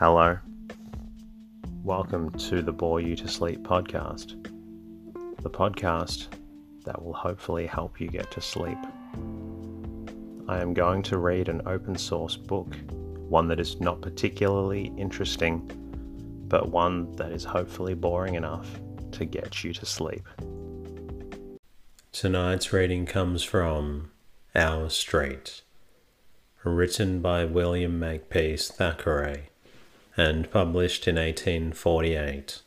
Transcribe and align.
Hello. 0.00 0.38
Welcome 1.84 2.30
to 2.48 2.62
the 2.62 2.72
Bore 2.72 3.02
You 3.02 3.14
to 3.16 3.28
Sleep 3.28 3.62
podcast, 3.62 4.42
the 5.42 5.50
podcast 5.50 6.28
that 6.86 7.04
will 7.04 7.12
hopefully 7.12 7.66
help 7.66 8.00
you 8.00 8.08
get 8.08 8.30
to 8.30 8.40
sleep. 8.40 8.78
I 10.48 10.58
am 10.58 10.72
going 10.72 11.02
to 11.02 11.18
read 11.18 11.50
an 11.50 11.60
open 11.66 11.98
source 11.98 12.34
book, 12.34 12.74
one 13.28 13.46
that 13.48 13.60
is 13.60 13.78
not 13.78 14.00
particularly 14.00 14.90
interesting, 14.96 15.70
but 16.48 16.70
one 16.70 17.14
that 17.16 17.30
is 17.30 17.44
hopefully 17.44 17.92
boring 17.92 18.36
enough 18.36 18.80
to 19.12 19.26
get 19.26 19.62
you 19.62 19.74
to 19.74 19.84
sleep. 19.84 20.26
Tonight's 22.10 22.72
reading 22.72 23.04
comes 23.04 23.42
from 23.42 24.12
Our 24.54 24.88
Street, 24.88 25.60
written 26.64 27.20
by 27.20 27.44
William 27.44 27.98
Makepeace 27.98 28.70
Thackeray 28.70 29.50
and 30.20 30.50
published 30.50 31.08
in 31.08 31.14
1848. 31.14 32.60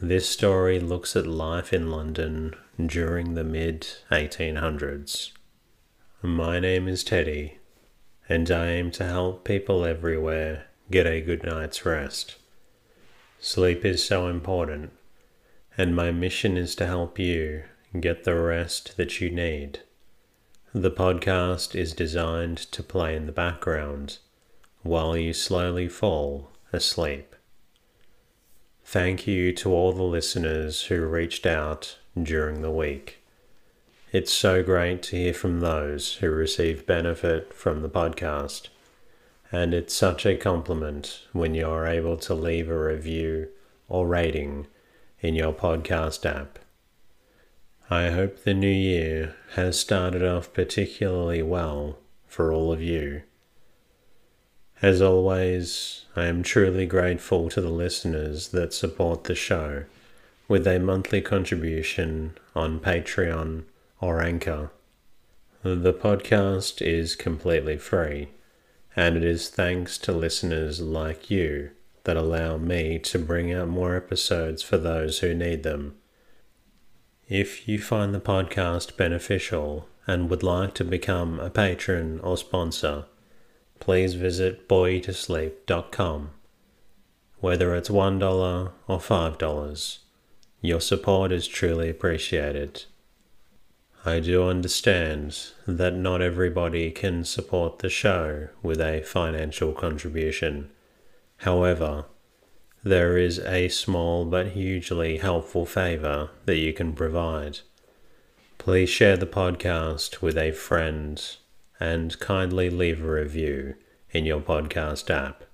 This 0.00 0.28
story 0.28 0.78
looks 0.78 1.16
at 1.16 1.26
life 1.26 1.72
in 1.72 1.90
London 1.90 2.54
during 2.78 3.34
the 3.34 3.42
mid 3.42 3.80
1800s. 4.12 5.32
My 6.22 6.60
name 6.60 6.86
is 6.86 7.02
Teddy, 7.02 7.58
and 8.28 8.48
I 8.48 8.68
aim 8.68 8.92
to 8.92 9.04
help 9.04 9.42
people 9.42 9.84
everywhere 9.84 10.66
get 10.88 11.04
a 11.04 11.20
good 11.20 11.42
night's 11.42 11.84
rest. 11.84 12.36
Sleep 13.40 13.84
is 13.84 14.04
so 14.04 14.28
important, 14.28 14.92
and 15.76 15.96
my 15.96 16.12
mission 16.12 16.56
is 16.56 16.76
to 16.76 16.86
help 16.86 17.18
you 17.18 17.64
get 17.98 18.22
the 18.22 18.36
rest 18.36 18.96
that 18.96 19.20
you 19.20 19.30
need. 19.30 19.80
The 20.72 20.92
podcast 20.92 21.74
is 21.74 21.92
designed 21.92 22.58
to 22.70 22.84
play 22.84 23.16
in 23.16 23.26
the 23.26 23.32
background 23.32 24.18
while 24.84 25.16
you 25.16 25.32
slowly 25.32 25.88
fall 25.88 26.52
asleep. 26.72 27.34
Thank 28.84 29.26
you 29.26 29.52
to 29.52 29.70
all 29.70 29.92
the 29.92 30.02
listeners 30.02 30.84
who 30.84 31.04
reached 31.04 31.46
out 31.46 31.98
during 32.20 32.62
the 32.62 32.70
week. 32.70 33.22
It's 34.12 34.32
so 34.32 34.62
great 34.62 35.02
to 35.04 35.16
hear 35.16 35.34
from 35.34 35.60
those 35.60 36.14
who 36.14 36.30
receive 36.30 36.86
benefit 36.86 37.52
from 37.52 37.82
the 37.82 37.90
podcast, 37.90 38.68
and 39.52 39.74
it's 39.74 39.94
such 39.94 40.24
a 40.24 40.36
compliment 40.36 41.24
when 41.32 41.54
you're 41.54 41.86
able 41.86 42.16
to 42.16 42.34
leave 42.34 42.70
a 42.70 42.78
review 42.78 43.48
or 43.88 44.06
rating 44.06 44.66
in 45.20 45.34
your 45.34 45.52
podcast 45.52 46.24
app. 46.24 46.58
I 47.90 48.10
hope 48.10 48.44
the 48.44 48.54
new 48.54 48.66
year 48.68 49.34
has 49.54 49.78
started 49.78 50.22
off 50.22 50.52
particularly 50.52 51.42
well 51.42 51.98
for 52.26 52.52
all 52.52 52.72
of 52.72 52.82
you. 52.82 53.22
As 54.80 55.02
always, 55.02 56.04
I 56.14 56.26
am 56.26 56.44
truly 56.44 56.86
grateful 56.86 57.48
to 57.48 57.60
the 57.60 57.68
listeners 57.68 58.48
that 58.50 58.72
support 58.72 59.24
the 59.24 59.34
show 59.34 59.84
with 60.46 60.68
a 60.68 60.78
monthly 60.78 61.20
contribution 61.20 62.38
on 62.54 62.78
Patreon 62.78 63.64
or 64.00 64.22
Anchor. 64.22 64.70
The 65.64 65.92
podcast 65.92 66.80
is 66.80 67.16
completely 67.16 67.76
free, 67.76 68.28
and 68.94 69.16
it 69.16 69.24
is 69.24 69.48
thanks 69.48 69.98
to 69.98 70.12
listeners 70.12 70.80
like 70.80 71.28
you 71.28 71.70
that 72.04 72.16
allow 72.16 72.56
me 72.56 73.00
to 73.00 73.18
bring 73.18 73.52
out 73.52 73.66
more 73.66 73.96
episodes 73.96 74.62
for 74.62 74.78
those 74.78 75.18
who 75.18 75.34
need 75.34 75.64
them. 75.64 75.96
If 77.28 77.66
you 77.68 77.80
find 77.80 78.14
the 78.14 78.20
podcast 78.20 78.96
beneficial 78.96 79.88
and 80.06 80.30
would 80.30 80.44
like 80.44 80.74
to 80.74 80.84
become 80.84 81.40
a 81.40 81.50
patron 81.50 82.20
or 82.20 82.36
sponsor, 82.36 83.06
please 83.80 84.14
visit 84.14 84.68
boreyoutosleep.com. 84.68 86.30
Whether 87.40 87.74
it's 87.74 87.88
$1 87.88 88.72
or 88.88 88.98
$5, 88.98 89.98
your 90.60 90.80
support 90.80 91.30
is 91.32 91.46
truly 91.46 91.88
appreciated. 91.88 92.84
I 94.04 94.20
do 94.20 94.48
understand 94.48 95.36
that 95.66 95.94
not 95.94 96.22
everybody 96.22 96.90
can 96.90 97.24
support 97.24 97.78
the 97.80 97.88
show 97.88 98.48
with 98.62 98.80
a 98.80 99.02
financial 99.02 99.72
contribution. 99.72 100.70
However, 101.38 102.06
there 102.82 103.18
is 103.18 103.38
a 103.40 103.68
small 103.68 104.24
but 104.24 104.48
hugely 104.48 105.18
helpful 105.18 105.66
favor 105.66 106.30
that 106.46 106.56
you 106.56 106.72
can 106.72 106.92
provide. 106.92 107.60
Please 108.56 108.88
share 108.88 109.16
the 109.16 109.26
podcast 109.26 110.22
with 110.22 110.36
a 110.36 110.52
friend 110.52 111.36
and 111.80 112.18
kindly 112.18 112.70
leave 112.70 113.02
a 113.02 113.10
review 113.10 113.74
in 114.10 114.24
your 114.24 114.40
podcast 114.40 115.10
app. 115.10 115.44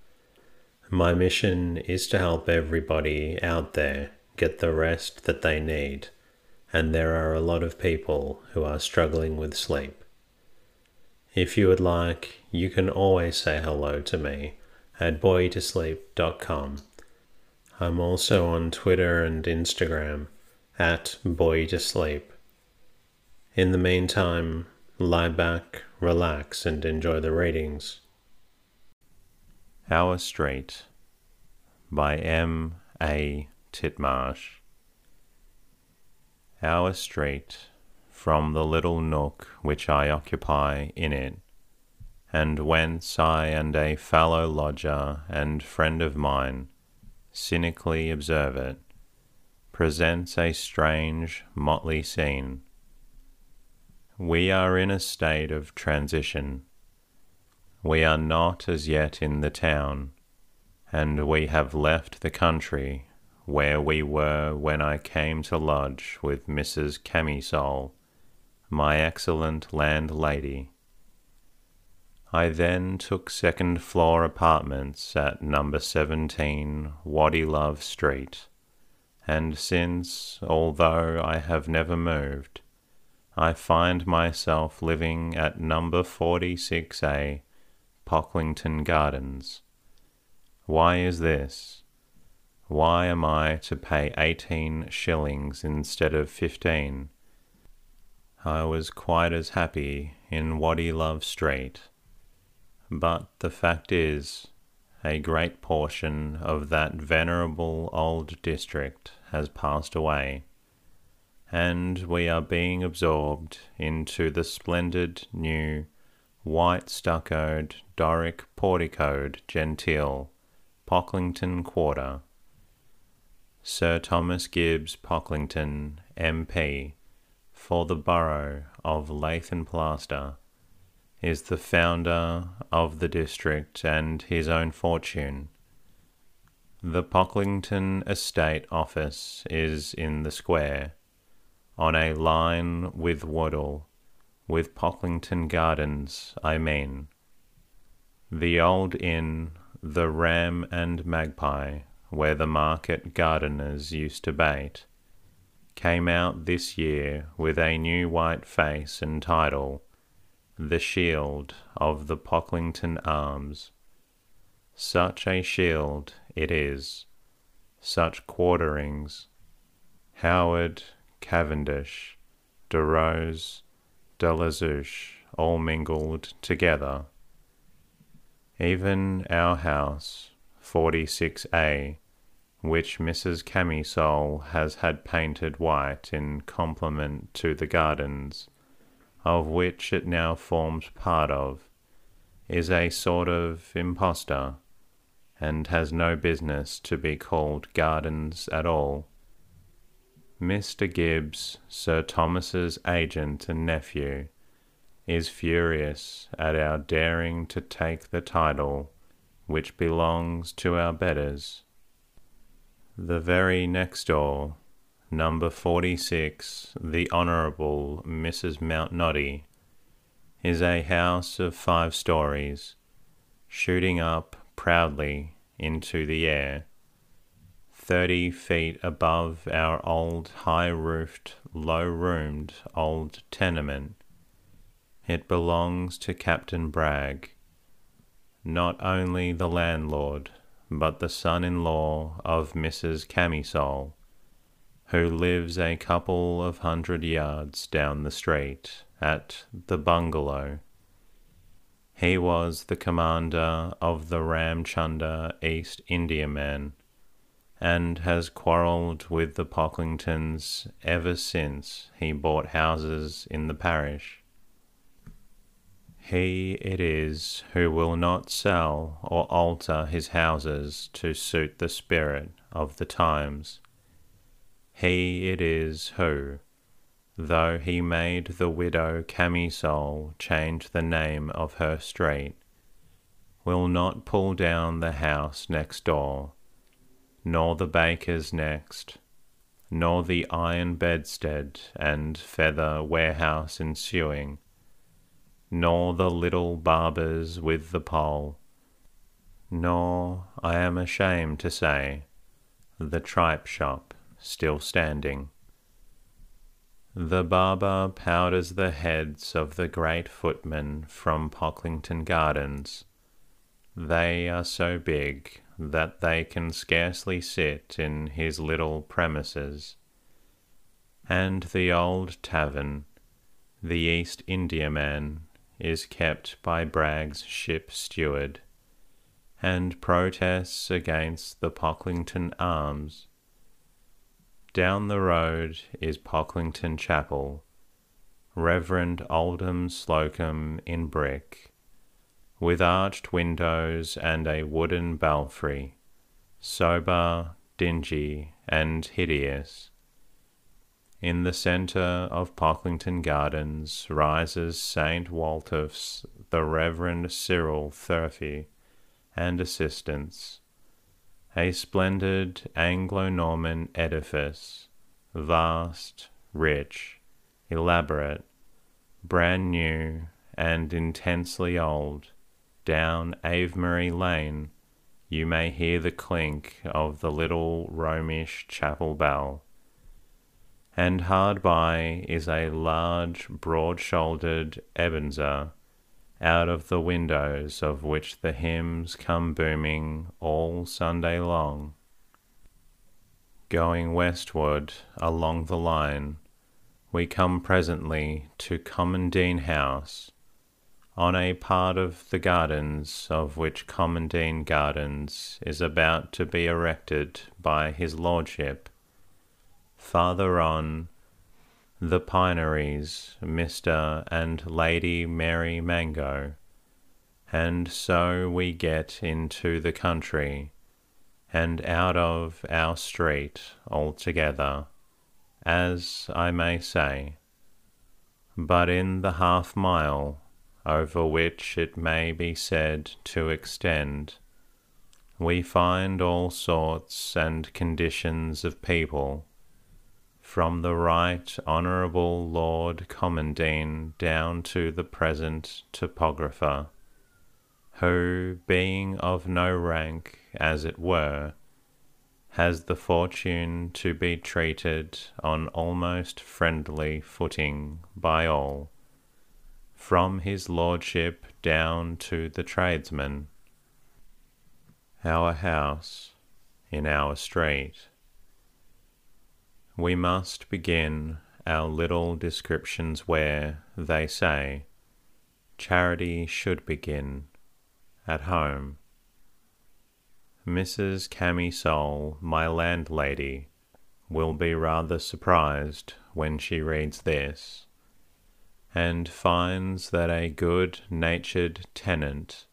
My 0.91 1.13
mission 1.13 1.77
is 1.77 2.07
to 2.09 2.19
help 2.19 2.49
everybody 2.49 3.43
out 3.43 3.75
there 3.75 4.13
get 4.37 4.59
the 4.59 4.73
rest 4.73 5.25
that 5.25 5.43
they 5.43 5.61
need, 5.61 6.09
and 6.73 6.95
there 6.95 7.15
are 7.15 7.35
a 7.35 7.41
lot 7.41 7.63
of 7.63 7.79
people 7.79 8.43
who 8.53 8.65
are 8.65 8.79
struggling 8.79 9.37
with 9.37 9.55
sleep. 9.55 10.05
If 11.35 11.59
you 11.59 11.69
would 11.69 11.81
like, 11.81 12.43
you 12.51 12.71
can 12.71 12.89
always 12.89 13.37
say 13.37 13.61
hello 13.61 14.01
to 14.03 14.17
me 14.17 14.55
at 15.01 15.21
boreyoutosleep.com. 15.21 16.77
I'm 17.81 17.99
also 17.99 18.47
on 18.47 18.71
Twitter 18.71 19.25
and 19.25 19.45
Instagram 19.45 20.29
at 20.79 21.17
boreyoutosleep. 21.25 22.23
In 23.57 23.73
the 23.73 23.79
meantime, 23.79 24.67
lie 24.99 25.29
back, 25.29 25.83
relax, 26.05 26.67
and 26.67 26.85
enjoy 26.85 27.19
the 27.19 27.33
readings. 27.33 28.01
Our 29.91 30.19
Street 30.19 30.85
by 31.91 32.17
M. 32.17 32.77
A. 33.03 33.49
Titmarsh. 33.73 34.61
Our 36.63 36.93
street, 36.93 37.59
from 38.11 38.53
the 38.53 38.65
little 38.65 39.01
nook 39.01 39.49
which 39.63 39.89
I 39.89 40.11
occupy 40.11 40.91
in 40.95 41.13
it, 41.13 41.39
and 42.33 42.59
whence 42.61 43.19
I 43.19 43.47
and 43.47 43.75
a 43.75 43.97
fellow 43.97 44.49
lodger 44.49 45.23
and 45.29 45.63
friend 45.63 46.03
of 46.03 46.17
mine 46.17 46.69
cynically 47.33 48.11
observe 48.11 48.57
it, 48.57 48.79
presents 49.73 50.39
a 50.39 50.53
strange, 50.53 51.45
motley 51.55 52.03
scene 52.03 52.63
we 54.19 54.49
are 54.49 54.79
in 54.79 54.93
a 54.93 55.01
state 55.01 55.51
of 55.51 55.75
transition. 55.75 56.63
We 57.83 58.05
are 58.05 58.19
not 58.19 58.69
as 58.69 58.87
yet 58.89 59.21
in 59.21 59.41
the 59.41 59.51
town, 59.51 60.13
and 60.93 61.27
we 61.27 61.49
have 61.49 61.75
left 61.75 62.21
the 62.21 62.31
country 62.31 63.07
where 63.45 63.81
we 63.81 64.03
were 64.03 64.55
when 64.55 64.81
I 64.81 64.99
came 64.99 65.43
to 65.43 65.59
lodge 65.59 66.19
with 66.23 66.47
Mrs. 66.47 67.03
Camisole, 67.03 67.93
my 68.71 68.99
excellent 68.99 69.73
landlady. 69.73 70.71
I 72.33 72.49
then 72.51 72.99
took 72.99 73.29
second 73.29 73.83
floor 73.83 74.25
apartments 74.25 75.15
at 75.17 75.43
number 75.43 75.81
17 75.81 76.93
Waddilove 77.05 77.83
Street, 77.83 78.47
and 79.27 79.59
since, 79.59 80.39
although 80.43 81.21
I 81.23 81.39
have 81.39 81.69
never 81.69 81.97
moved, 81.97 82.61
I 83.37 83.53
find 83.53 84.07
myself 84.07 84.81
living 84.81 85.35
at 85.37 85.61
number 85.61 86.03
46A, 86.03 87.41
Pocklington 88.07 88.85
Gardens. 88.85 89.63
Why 90.67 90.99
is 90.99 91.19
this? 91.19 91.83
Why 92.69 93.07
am 93.07 93.25
I 93.25 93.57
to 93.57 93.77
pay 93.77 94.15
18 94.17 94.87
shillings 94.89 95.65
instead 95.65 96.15
of 96.15 96.31
15? 96.31 97.09
I 98.45 98.63
was 98.65 98.91
quite 98.91 99.33
as 99.33 99.51
happy 99.51 100.15
in 100.31 100.59
Waddilove 100.59 101.25
Street. 101.25 101.81
But 102.91 103.29
the 103.41 103.51
fact 103.51 103.91
is, 103.91 104.47
a 105.05 105.19
great 105.19 105.61
portion 105.61 106.37
of 106.37 106.69
that 106.69 106.95
venerable 106.95 107.91
old 107.93 108.41
district 108.43 109.13
has 109.33 109.49
passed 109.49 109.95
away 109.95 110.45
and 111.55 111.99
we 112.09 112.29
are 112.29 112.41
being 112.41 112.83
absorbed 112.83 113.59
into 113.79 114.29
the 114.29 114.43
splendid 114.43 115.25
new 115.33 115.87
white 116.43 116.91
stuccoed 116.91 117.77
Doric 117.95 118.43
porticoed 118.57 119.37
genteel 119.47 120.33
Pocklington 120.85 121.63
Quarter. 121.63 122.23
Sir 123.63 124.01
Thomas 124.01 124.49
Gibbs 124.49 124.97
Pocklington, 124.97 125.99
MP, 126.17 126.95
for 127.53 127.87
the 127.87 127.95
borough 127.95 128.65
of 128.85 129.09
Lath 129.09 129.53
and 129.53 129.65
Plaster, 129.65 130.35
is 131.23 131.43
the 131.43 131.57
founder 131.57 132.49
of 132.73 132.99
the 132.99 133.09
district 133.09 133.85
and 133.85 134.23
his 134.23 134.49
own 134.49 134.73
fortune. 134.73 135.51
The 136.83 137.05
Pocklington 137.05 138.03
Estate 138.09 138.65
Office 138.73 139.45
is 139.49 139.95
in 139.95 140.25
the 140.25 140.33
square 140.33 140.95
on 141.77 141.95
a 141.95 142.15
line 142.15 142.93
with 142.95 143.25
Waddle, 143.25 143.89
with 144.47 144.75
Pocklington 144.75 145.49
Gardens, 145.49 146.35
I 146.43 146.59
mean. 146.59 147.09
The 148.31 148.61
old 148.61 148.95
inn, 148.95 149.53
the 149.83 150.09
Ram 150.09 150.67
and 150.71 151.05
Magpie, 151.05 151.81
where 152.11 152.35
the 152.35 152.47
market 152.47 153.15
gardeners 153.15 153.93
used 153.93 154.25
to 154.25 154.33
bait, 154.33 154.87
came 155.75 156.09
out 156.09 156.47
this 156.47 156.79
year 156.79 157.29
with 157.37 157.59
a 157.59 157.77
new 157.77 158.09
white 158.09 158.47
face 158.47 159.03
and 159.03 159.21
title, 159.21 159.83
The 160.59 160.79
Shield 160.79 161.55
of 161.77 162.07
the 162.07 162.17
Pocklington 162.17 162.99
Arms. 163.05 163.73
Such 164.75 165.27
a 165.27 165.43
shield 165.43 166.15
it 166.35 166.51
is, 166.51 167.07
such 167.81 168.27
quarterings. 168.27 169.29
Howard, 170.15 170.83
Cavendish, 171.25 172.19
De 172.69 172.79
Rose, 172.83 173.63
De 174.19 174.31
La 174.31 174.51
Zouche, 174.51 175.25
all 175.39 175.59
mingled 175.59 176.35
together. 176.43 177.07
Even 178.61 179.27
our 179.31 179.57
house, 179.57 180.33
46A, 180.63 181.97
which 182.61 182.99
Mrs. 182.99 183.43
Camisole 183.43 184.41
has 184.51 184.77
had 184.77 185.07
painted 185.07 185.59
white 185.59 186.11
in 186.13 186.43
compliment 186.43 187.33
to 187.33 187.55
the 187.55 187.67
gardens, 187.67 188.51
of 189.25 189.47
which 189.47 189.95
it 189.95 190.07
now 190.07 190.35
forms 190.35 190.91
part 190.95 191.31
of, 191.31 191.71
is 192.49 192.71
a 192.71 192.91
sort 192.91 193.31
of 193.31 193.73
impostor, 193.75 194.57
and 195.41 195.69
has 195.69 195.91
no 195.91 196.17
business 196.17 196.79
to 196.81 196.99
be 196.99 197.17
called 197.17 197.73
gardens 197.73 198.47
at 198.49 198.67
all. 198.67 199.09
Mr. 200.41 200.93
Gibbs, 200.93 201.59
Sir 201.69 202.03
Thomas's 202.03 202.79
agent 202.87 203.49
and 203.49 203.65
nephew, 203.65 204.29
is 205.07 205.29
furious 205.29 206.29
at 206.39 206.57
our 206.57 206.79
daring 206.79 207.47
to 207.47 207.61
take 207.61 208.11
the 208.11 208.21
title 208.21 208.91
which 209.47 209.77
belongs 209.77 210.53
to 210.53 210.77
our 210.77 210.93
betters. 210.93 211.63
The 212.97 213.21
very 213.21 213.67
next 213.67 214.07
door, 214.07 214.57
number 215.11 215.51
46, 215.51 216.75
the 216.81 217.11
Honourable 217.11 218.03
Mrs. 218.07 218.59
Mountnoddy, 218.59 219.45
is 220.43 220.63
a 220.63 220.83
house 220.83 221.39
of 221.39 221.55
five 221.55 221.95
stories, 221.95 222.75
shooting 223.47 224.01
up 224.01 224.37
proudly 224.57 225.37
into 225.59 226.07
the 226.07 226.27
air 226.27 226.67
thirty 227.85 228.31
feet 228.31 228.81
above 228.83 229.47
our 229.53 229.87
old 229.87 230.31
high 230.47 230.69
roofed, 230.69 231.37
low 231.53 231.85
roomed 231.85 232.55
old 232.75 233.23
tenement. 233.31 233.95
It 235.07 235.29
belongs 235.29 235.99
to 235.99 236.15
Captain 236.15 236.71
Bragg, 236.71 237.35
not 238.43 238.83
only 238.83 239.33
the 239.33 239.51
landlord, 239.51 240.31
but 240.71 240.99
the 240.99 241.11
son 241.11 241.45
in 241.45 241.63
law 241.63 242.23
of 242.25 242.55
Mrs. 242.55 243.07
Camisole, 243.07 243.95
who 244.87 245.11
lives 245.11 245.59
a 245.59 245.77
couple 245.77 246.43
of 246.43 246.59
hundred 246.59 247.05
yards 247.05 247.67
down 247.67 248.03
the 248.03 248.11
street 248.11 248.85
at 248.99 249.45
the 249.67 249.77
bungalow. 249.77 250.59
He 251.93 252.17
was 252.17 252.65
the 252.65 252.77
commander 252.77 253.75
of 253.83 254.09
the 254.09 254.21
Ramchunder 254.21 255.33
East 255.43 255.83
Indiaman 255.87 256.73
and 257.61 258.01
has 258.01 258.29
quarrelled 258.29 259.09
with 259.09 259.37
the 259.37 259.47
Pocklingtons 259.47 260.69
ever 260.83 261.17
since 261.17 261.91
he 261.99 262.13
bought 262.13 262.49
houses 262.49 263.27
in 263.31 263.47
the 263.47 263.55
parish. 263.55 264.23
He 265.97 266.59
it 266.61 266.81
is 266.81 267.45
who 267.55 267.71
will 267.71 267.97
not 267.97 268.29
sell 268.29 268.99
or 269.03 269.25
alter 269.25 269.87
his 269.87 270.09
houses 270.09 270.91
to 270.93 271.15
suit 271.15 271.59
the 271.59 271.69
spirit 271.71 272.31
of 272.53 272.77
the 272.77 272.85
times. 272.85 273.61
He 274.75 275.31
it 275.31 275.41
is 275.41 275.95
who, 275.97 276.41
though 277.17 277.59
he 277.59 277.81
made 277.81 278.27
the 278.27 278.51
widow 278.51 279.03
Camisole 279.03 280.15
change 280.19 280.71
the 280.71 280.83
name 280.83 281.31
of 281.31 281.55
her 281.55 281.79
street, 281.79 282.35
will 283.47 283.69
not 283.69 284.05
pull 284.05 284.35
down 284.35 284.81
the 284.81 284.93
house 284.93 285.49
next 285.49 285.85
door 285.85 286.34
nor 287.25 287.57
the 287.57 287.67
baker's 287.67 288.33
next, 288.33 288.99
nor 289.71 290.05
the 290.05 290.29
iron 290.31 290.77
bedstead 290.77 291.61
and 291.75 292.19
feather 292.19 292.83
warehouse 292.83 293.61
ensuing, 293.61 294.39
nor 295.51 295.95
the 295.95 296.11
little 296.11 296.57
barber's 296.57 297.41
with 297.41 297.71
the 297.71 297.81
pole, 297.81 298.39
nor, 299.51 300.27
I 300.43 300.59
am 300.59 300.77
ashamed 300.77 301.41
to 301.41 301.51
say, 301.51 302.05
the 302.79 303.01
tripe 303.01 303.47
shop 303.47 303.95
still 304.19 304.59
standing. 304.59 305.31
The 306.95 307.25
barber 307.25 307.89
powders 307.89 308.55
the 308.55 308.71
heads 308.71 309.35
of 309.35 309.57
the 309.57 309.69
great 309.69 310.09
footmen 310.09 310.85
from 310.89 311.31
Pocklington 311.31 312.05
Gardens. 312.05 312.85
They 313.77 314.29
are 314.29 314.45
so 314.45 314.79
big 314.79 315.41
that 315.59 316.01
they 316.01 316.25
can 316.25 316.51
scarcely 316.51 317.21
sit 317.21 317.77
in 317.79 318.09
his 318.09 318.41
little 318.41 318.83
premises. 318.83 319.77
And 321.09 321.45
the 321.45 321.71
old 321.73 322.23
tavern, 322.23 322.85
the 323.63 323.79
East 323.79 324.23
Indiaman, 324.27 325.21
is 325.59 325.87
kept 325.87 326.43
by 326.43 326.65
Bragg's 326.65 327.23
ship 327.25 327.71
steward, 327.71 328.41
and 329.41 329.81
protests 329.81 330.71
against 330.71 331.41
the 331.41 331.51
Pocklington 331.51 332.33
Arms. 332.39 333.07
Down 334.53 334.89
the 334.89 335.01
road 335.01 335.61
is 335.81 335.99
Pocklington 335.99 336.79
Chapel, 336.79 337.45
Reverend 338.35 339.05
Oldham 339.09 339.69
Slocum 339.69 340.61
in 340.67 340.87
brick 340.87 341.54
with 342.41 342.61
arched 342.61 343.13
windows 343.13 343.97
and 343.97 344.27
a 344.27 344.43
wooden 344.43 344.97
belfry, 344.97 345.77
sober, 346.41 347.31
dingy, 347.57 348.33
and 348.49 348.87
hideous. 348.87 349.71
In 351.01 351.23
the 351.23 351.33
centre 351.33 352.09
of 352.11 352.35
Pocklington 352.35 353.03
Gardens 353.03 353.87
rises 353.91 354.61
St. 354.61 355.11
Walter's, 355.11 356.07
the 356.31 356.43
Reverend 356.43 357.13
Cyril 357.13 357.71
Thurifer, 357.71 358.47
and 359.15 359.41
assistants, 359.41 360.41
a 361.37 361.53
splendid 361.53 362.51
Anglo-Norman 362.57 363.69
edifice, 363.75 364.69
vast, 365.15 366.09
rich, 366.33 367.01
elaborate, 367.51 368.25
brand 369.05 369.51
new, 369.51 370.09
and 370.37 370.73
intensely 370.73 371.59
old, 371.59 372.13
down 372.65 373.15
Avebury 373.23 373.91
Lane, 373.91 374.51
you 375.09 375.27
may 375.27 375.51
hear 375.51 375.79
the 375.79 375.91
clink 375.91 376.61
of 376.65 377.01
the 377.01 377.13
little 377.13 377.69
Romish 377.71 378.47
chapel 378.49 378.95
bell. 378.95 379.43
And 380.77 381.03
hard 381.03 381.41
by 381.41 382.05
is 382.09 382.29
a 382.29 382.51
large, 382.51 383.29
broad 383.29 383.79
shouldered 383.79 384.61
Ebenezer, 384.75 385.51
out 386.21 386.49
of 386.49 386.69
the 386.69 386.81
windows 386.81 387.63
of 387.63 387.85
which 387.85 388.21
the 388.21 388.33
hymns 388.33 388.97
come 388.97 389.35
booming 389.35 390.09
all 390.19 390.67
Sunday 390.67 391.21
long. 391.21 391.75
Going 393.51 393.95
westward 393.95 394.73
along 394.97 395.45
the 395.45 395.57
line, 395.57 396.17
we 396.91 397.07
come 397.07 397.41
presently 397.41 398.29
to 398.39 398.59
Commandine 398.59 399.39
House 399.39 400.11
on 400.97 401.17
a 401.17 401.35
part 401.35 401.77
of 401.77 402.09
the 402.11 402.19
gardens 402.19 403.09
of 403.11 403.37
which 403.37 403.67
Commandine 403.67 404.45
Gardens 404.45 405.41
is 405.45 405.61
about 405.61 406.13
to 406.13 406.25
be 406.25 406.47
erected 406.47 407.21
by 407.41 407.73
his 407.73 407.99
lordship. 407.99 408.69
Farther 409.77 410.41
on, 410.41 410.89
the 411.81 412.01
pineries, 412.01 413.17
Mr. 413.23 414.05
and 414.11 414.49
Lady 414.49 415.05
Mary 415.05 415.61
Mango, 415.61 416.35
and 417.33 417.69
so 417.69 418.31
we 418.31 418.53
get 418.53 419.01
into 419.03 419.59
the 419.59 419.73
country, 419.73 420.53
and 421.33 421.65
out 421.67 421.97
of 421.97 422.47
our 422.49 422.77
street 422.77 423.41
altogether, 423.69 424.67
as 425.45 426.09
I 426.15 426.31
may 426.31 426.61
say. 426.61 427.17
But 428.37 428.69
in 428.69 429.03
the 429.03 429.15
half 429.15 429.57
mile 429.57 430.23
over 430.67 431.07
which 431.07 431.59
it 431.59 431.77
may 431.77 432.13
be 432.13 432.35
said 432.35 432.91
to 433.05 433.29
extend, 433.29 434.15
we 435.19 435.43
find 435.43 436.01
all 436.03 436.31
sorts 436.31 437.17
and 437.17 437.53
conditions 437.53 438.45
of 438.45 438.63
people, 438.63 439.27
from 440.21 440.63
the 440.63 440.75
Right 440.75 441.37
Honourable 441.47 442.29
Lord 442.29 442.89
Commandine 442.89 443.93
down 443.99 444.43
to 444.45 444.73
the 444.73 444.85
present 444.85 445.63
topographer, 445.73 446.67
who, 447.75 448.39
being 448.47 448.99
of 448.99 449.29
no 449.29 449.55
rank, 449.55 450.19
as 450.35 450.65
it 450.65 450.79
were, 450.79 451.35
has 452.31 452.65
the 452.65 452.75
fortune 452.75 453.71
to 453.75 453.95
be 453.95 454.17
treated 454.17 454.99
on 455.23 455.47
almost 455.49 456.19
friendly 456.19 457.01
footing 457.01 457.79
by 457.95 458.27
all, 458.27 458.71
from 459.85 460.21
his 460.21 460.49
lordship 460.49 461.27
down 461.43 461.95
to 461.95 462.31
the 462.31 462.43
tradesman. 462.43 463.29
Our 465.05 465.35
house 465.35 466.13
in 466.71 466.87
our 466.87 467.15
street. 467.17 467.75
We 469.77 469.95
must 469.95 470.49
begin 470.49 471.19
our 471.47 471.69
little 471.69 472.17
descriptions 472.17 473.07
where, 473.07 473.63
they 473.77 474.07
say, 474.07 474.65
charity 475.59 476.25
should 476.25 476.65
begin 476.65 477.25
at 478.09 478.23
home. 478.23 478.79
Mrs. 480.47 481.11
Camisole, 481.11 482.17
my 482.23 482.47
landlady, 482.47 483.49
will 484.09 484.33
be 484.33 484.55
rather 484.55 484.99
surprised 484.99 485.93
when 486.15 486.39
she 486.39 486.63
reads 486.63 487.03
this, 487.03 487.67
and 488.75 489.09
finds 489.09 489.91
that 489.91 490.11
a 490.11 490.29
good 490.29 490.81
natured 490.91 491.61
tenant, 491.75 492.47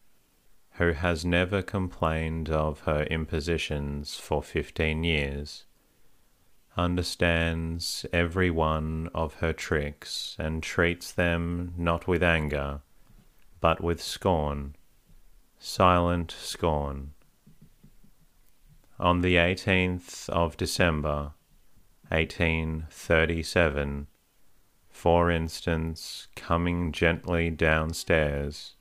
who 0.74 0.92
has 0.94 1.25
never 1.25 1.62
complained 1.62 2.50
of 2.50 2.82
her 2.82 3.04
impositions 3.04 4.16
for 4.16 4.44
fifteen 4.44 5.04
years, 5.04 5.66
understands 6.78 8.06
every 8.13 8.51
one 8.51 9.10
of 9.13 9.36
her 9.36 9.51
tricks 9.51 10.36
and 10.40 10.62
treats 10.63 11.12
them 11.12 11.74
not 11.78 12.08
with 12.08 12.24
anger, 12.24 12.82
but 13.60 13.82
with 13.82 14.01
scorn, 14.01 14.75
silent 15.60 16.32
scorn. 16.40 17.12
On 19.00 19.22
the 19.22 19.36
18th 19.36 20.30
of 20.30 20.56
December, 20.58 21.34
1837, 22.10 24.08
for 25.01 25.31
instance, 25.31 26.27
coming 26.36 26.91
gently 26.91 27.50
downstairs, 27.50 28.75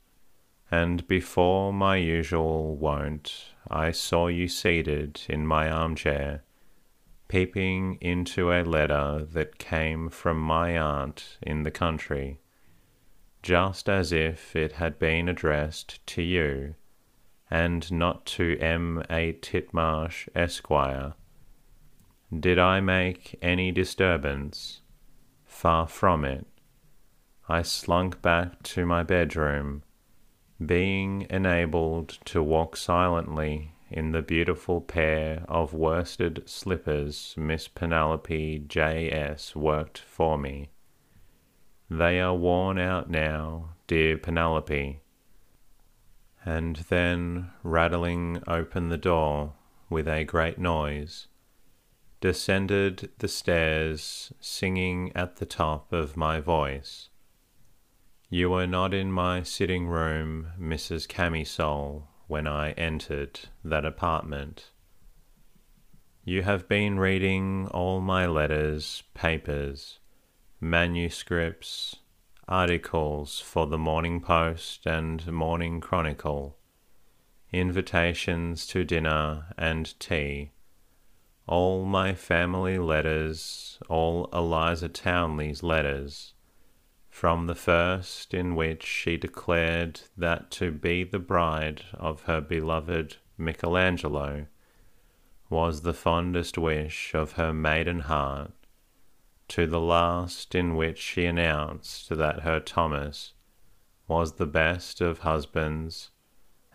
and 0.71 1.09
before 1.09 1.73
my 1.73 1.97
usual 1.97 2.77
wont, 2.77 3.55
I 3.71 3.93
saw 3.93 4.27
you 4.27 4.47
seated 4.47 5.23
in 5.31 5.47
my 5.47 5.71
armchair, 5.71 6.45
peeping 7.29 7.97
into 8.03 8.53
a 8.53 8.65
letter 8.65 9.27
that 9.33 9.57
came 9.57 10.11
from 10.11 10.39
my 10.39 10.77
aunt 10.77 11.39
in 11.41 11.63
the 11.63 11.71
country, 11.71 12.39
just 13.43 13.89
as 13.89 14.13
if 14.13 14.55
it 14.55 14.73
had 14.73 14.99
been 14.99 15.27
addressed 15.27 16.07
to 16.09 16.21
you 16.21 16.75
and 17.51 17.91
not 17.91 18.27
to 18.37 18.59
M. 18.59 19.03
A. 19.09 19.33
Titmarsh, 19.33 20.29
Esquire. 20.35 21.15
Did 22.39 22.59
I 22.59 22.81
make 22.81 23.39
any 23.41 23.73
disturbance? 23.73 24.83
Far 25.61 25.87
from 25.87 26.25
it. 26.25 26.47
I 27.47 27.61
slunk 27.61 28.23
back 28.23 28.63
to 28.63 28.87
my 28.87 29.03
bedroom, 29.03 29.83
being 30.65 31.27
enabled 31.29 32.17
to 32.25 32.43
walk 32.43 32.79
silently 32.79 33.75
in 33.91 34.13
the 34.13 34.23
beautiful 34.23 34.81
pair 34.81 35.45
of 35.51 35.75
worsted 35.75 36.49
slippers 36.49 37.35
Miss 37.37 37.69
Penelope 37.69 38.65
J. 38.69 39.11
S. 39.11 39.55
worked 39.55 39.99
for 39.99 40.39
me. 40.39 40.71
They 41.91 42.19
are 42.21 42.35
worn 42.35 42.79
out 42.79 43.11
now, 43.11 43.75
dear 43.87 44.17
Penelope 44.17 45.03
and 46.43 46.77
then 46.89 47.51
rattling 47.63 48.43
open 48.47 48.89
the 48.89 48.97
door 48.97 49.53
with 49.91 50.09
a 50.09 50.25
great 50.25 50.57
noise, 50.57 51.27
descended 52.21 53.11
the 53.19 53.29
stairs, 53.29 54.33
singing 54.41 55.11
at 55.15 55.37
the 55.37 55.47
top 55.47 55.93
of 55.93 56.17
my 56.17 56.41
voice. 56.41 57.09
You 58.29 58.51
were 58.51 58.67
not 58.67 58.95
in 58.95 59.11
my 59.11 59.43
sitting 59.43 59.89
room, 59.89 60.53
Mrs. 60.61 61.09
Camisole, 61.09 62.07
when 62.29 62.47
I 62.47 62.73
entered 62.73 63.41
that 63.65 63.85
apartment. 63.85 64.71
You 66.25 66.43
have 66.43 66.69
been 66.69 67.01
reading 67.01 67.67
all 67.69 68.01
my 68.01 68.27
letters, 68.27 69.03
papers, 69.15 69.99
manuscripts, 70.61 71.97
articles 72.47 73.41
for 73.41 73.67
the 73.67 73.79
Morning 73.79 74.21
Post 74.21 74.87
and 74.87 75.27
Morning 75.27 75.81
Chronicle, 75.81 76.59
invitations 77.53 78.67
to 78.67 78.85
dinner 78.85 79.47
and 79.57 79.99
tea, 79.99 80.53
all 81.51 81.85
my 81.85 82.15
family 82.15 82.79
letters, 82.79 83.77
all 83.89 84.31
Eliza 84.33 84.89
Townley's 84.89 85.65
letters, 85.65 86.33
from 87.09 87.49
the 87.49 87.57
first 87.57 88.33
in 88.33 88.55
which 88.55 88.85
she 88.85 89.17
declared 89.17 90.01
that 90.17 90.53
to 90.53 90.71
be 90.71 91.03
the 91.03 91.19
bride 91.19 91.83
of 91.93 92.23
her 92.23 92.41
beloved 92.41 93.17
Michelangelo 93.37 94.47
was 95.49 95.83
the 95.83 95.93
fondest 95.93 96.57
wish 96.57 97.13
of 97.15 97.33
her 97.33 97.53
maiden 97.53 97.99
heart, 97.99 98.53
to 99.49 99.67
the 99.67 99.81
last 99.81 100.55
in 100.55 100.77
which 100.77 100.99
she 100.99 101.25
announced 101.25 102.11
that 102.11 102.41
her 102.41 102.61
Thomas 102.61 103.33
was 104.07 104.35
the 104.35 104.47
best 104.47 105.01
of 105.01 105.19
husbands, 105.19 106.11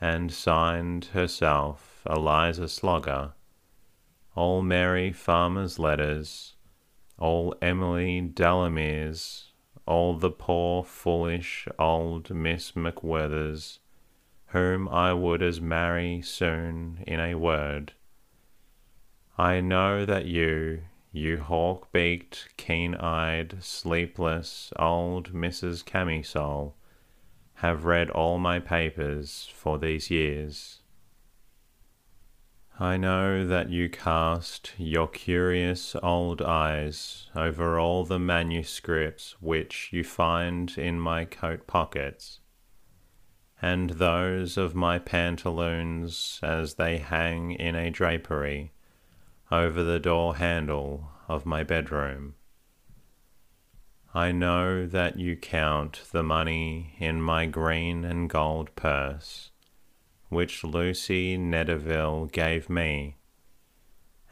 and 0.02 0.34
signed 0.34 1.06
herself 1.14 2.06
Eliza 2.10 2.68
Slogger, 2.68 3.32
all 4.36 4.62
Mary 4.62 5.14
Farmer's 5.14 5.80
letters, 5.80 6.56
all 7.18 7.56
Emily 7.62 8.20
Delamere's, 8.20 9.52
all 9.86 10.18
the 10.18 10.30
poor 10.30 10.84
foolish 10.84 11.68
old 11.80 12.30
Miss 12.30 12.74
McWhirters, 12.74 13.80
whom 14.48 14.90
I 14.90 15.14
would 15.14 15.42
as 15.42 15.62
marry 15.62 16.22
soon 16.22 17.04
in 17.08 17.20
a 17.20 17.36
word. 17.36 17.94
I 19.38 19.62
know 19.62 20.06
that 20.06 20.26
you, 20.26 20.82
you 21.12 21.38
hawk 21.38 21.92
beaked, 21.94 22.50
keen 22.58 22.96
eyed, 22.96 23.64
sleepless 23.64 24.74
old 24.78 25.32
Mrs. 25.34 25.86
Camisole, 25.86 26.76
have 27.60 27.86
read 27.86 28.10
all 28.10 28.38
my 28.38 28.60
papers 28.60 29.50
for 29.54 29.80
these 29.80 30.10
years. 30.12 30.82
I 32.80 32.98
know 32.98 33.48
that 33.48 33.70
you 33.70 33.88
cast 33.88 34.74
your 34.78 35.08
curious 35.08 35.96
old 36.04 36.42
eyes 36.42 37.30
over 37.34 37.80
all 37.80 38.04
the 38.04 38.20
manuscripts 38.20 39.38
which 39.40 39.94
you 39.94 40.04
find 40.04 40.78
in 40.78 41.00
my 41.00 41.24
coat 41.24 41.68
pockets, 41.68 42.42
and 43.62 43.92
those 43.92 44.58
of 44.58 44.76
my 44.76 45.00
pantaloons 45.00 46.42
as 46.44 46.74
they 46.74 46.98
hang 46.98 47.52
in 47.52 47.76
a 47.76 47.90
drapery 47.90 48.74
over 49.50 49.82
the 49.82 50.00
door 50.00 50.36
handle 50.36 51.12
of 51.30 51.46
my 51.46 51.64
bedroom. 51.64 52.36
I 54.14 54.34
know 54.34 54.86
that 54.86 55.18
you 55.18 55.38
count 55.38 56.02
the 56.12 56.24
money 56.24 56.96
in 57.00 57.22
my 57.22 57.46
green 57.46 58.04
and 58.04 58.30
gold 58.30 58.76
purse, 58.76 59.52
which 60.30 60.64
Lucy 60.64 61.38
Nedderville 61.38 62.32
gave 62.32 62.70
me, 62.70 63.18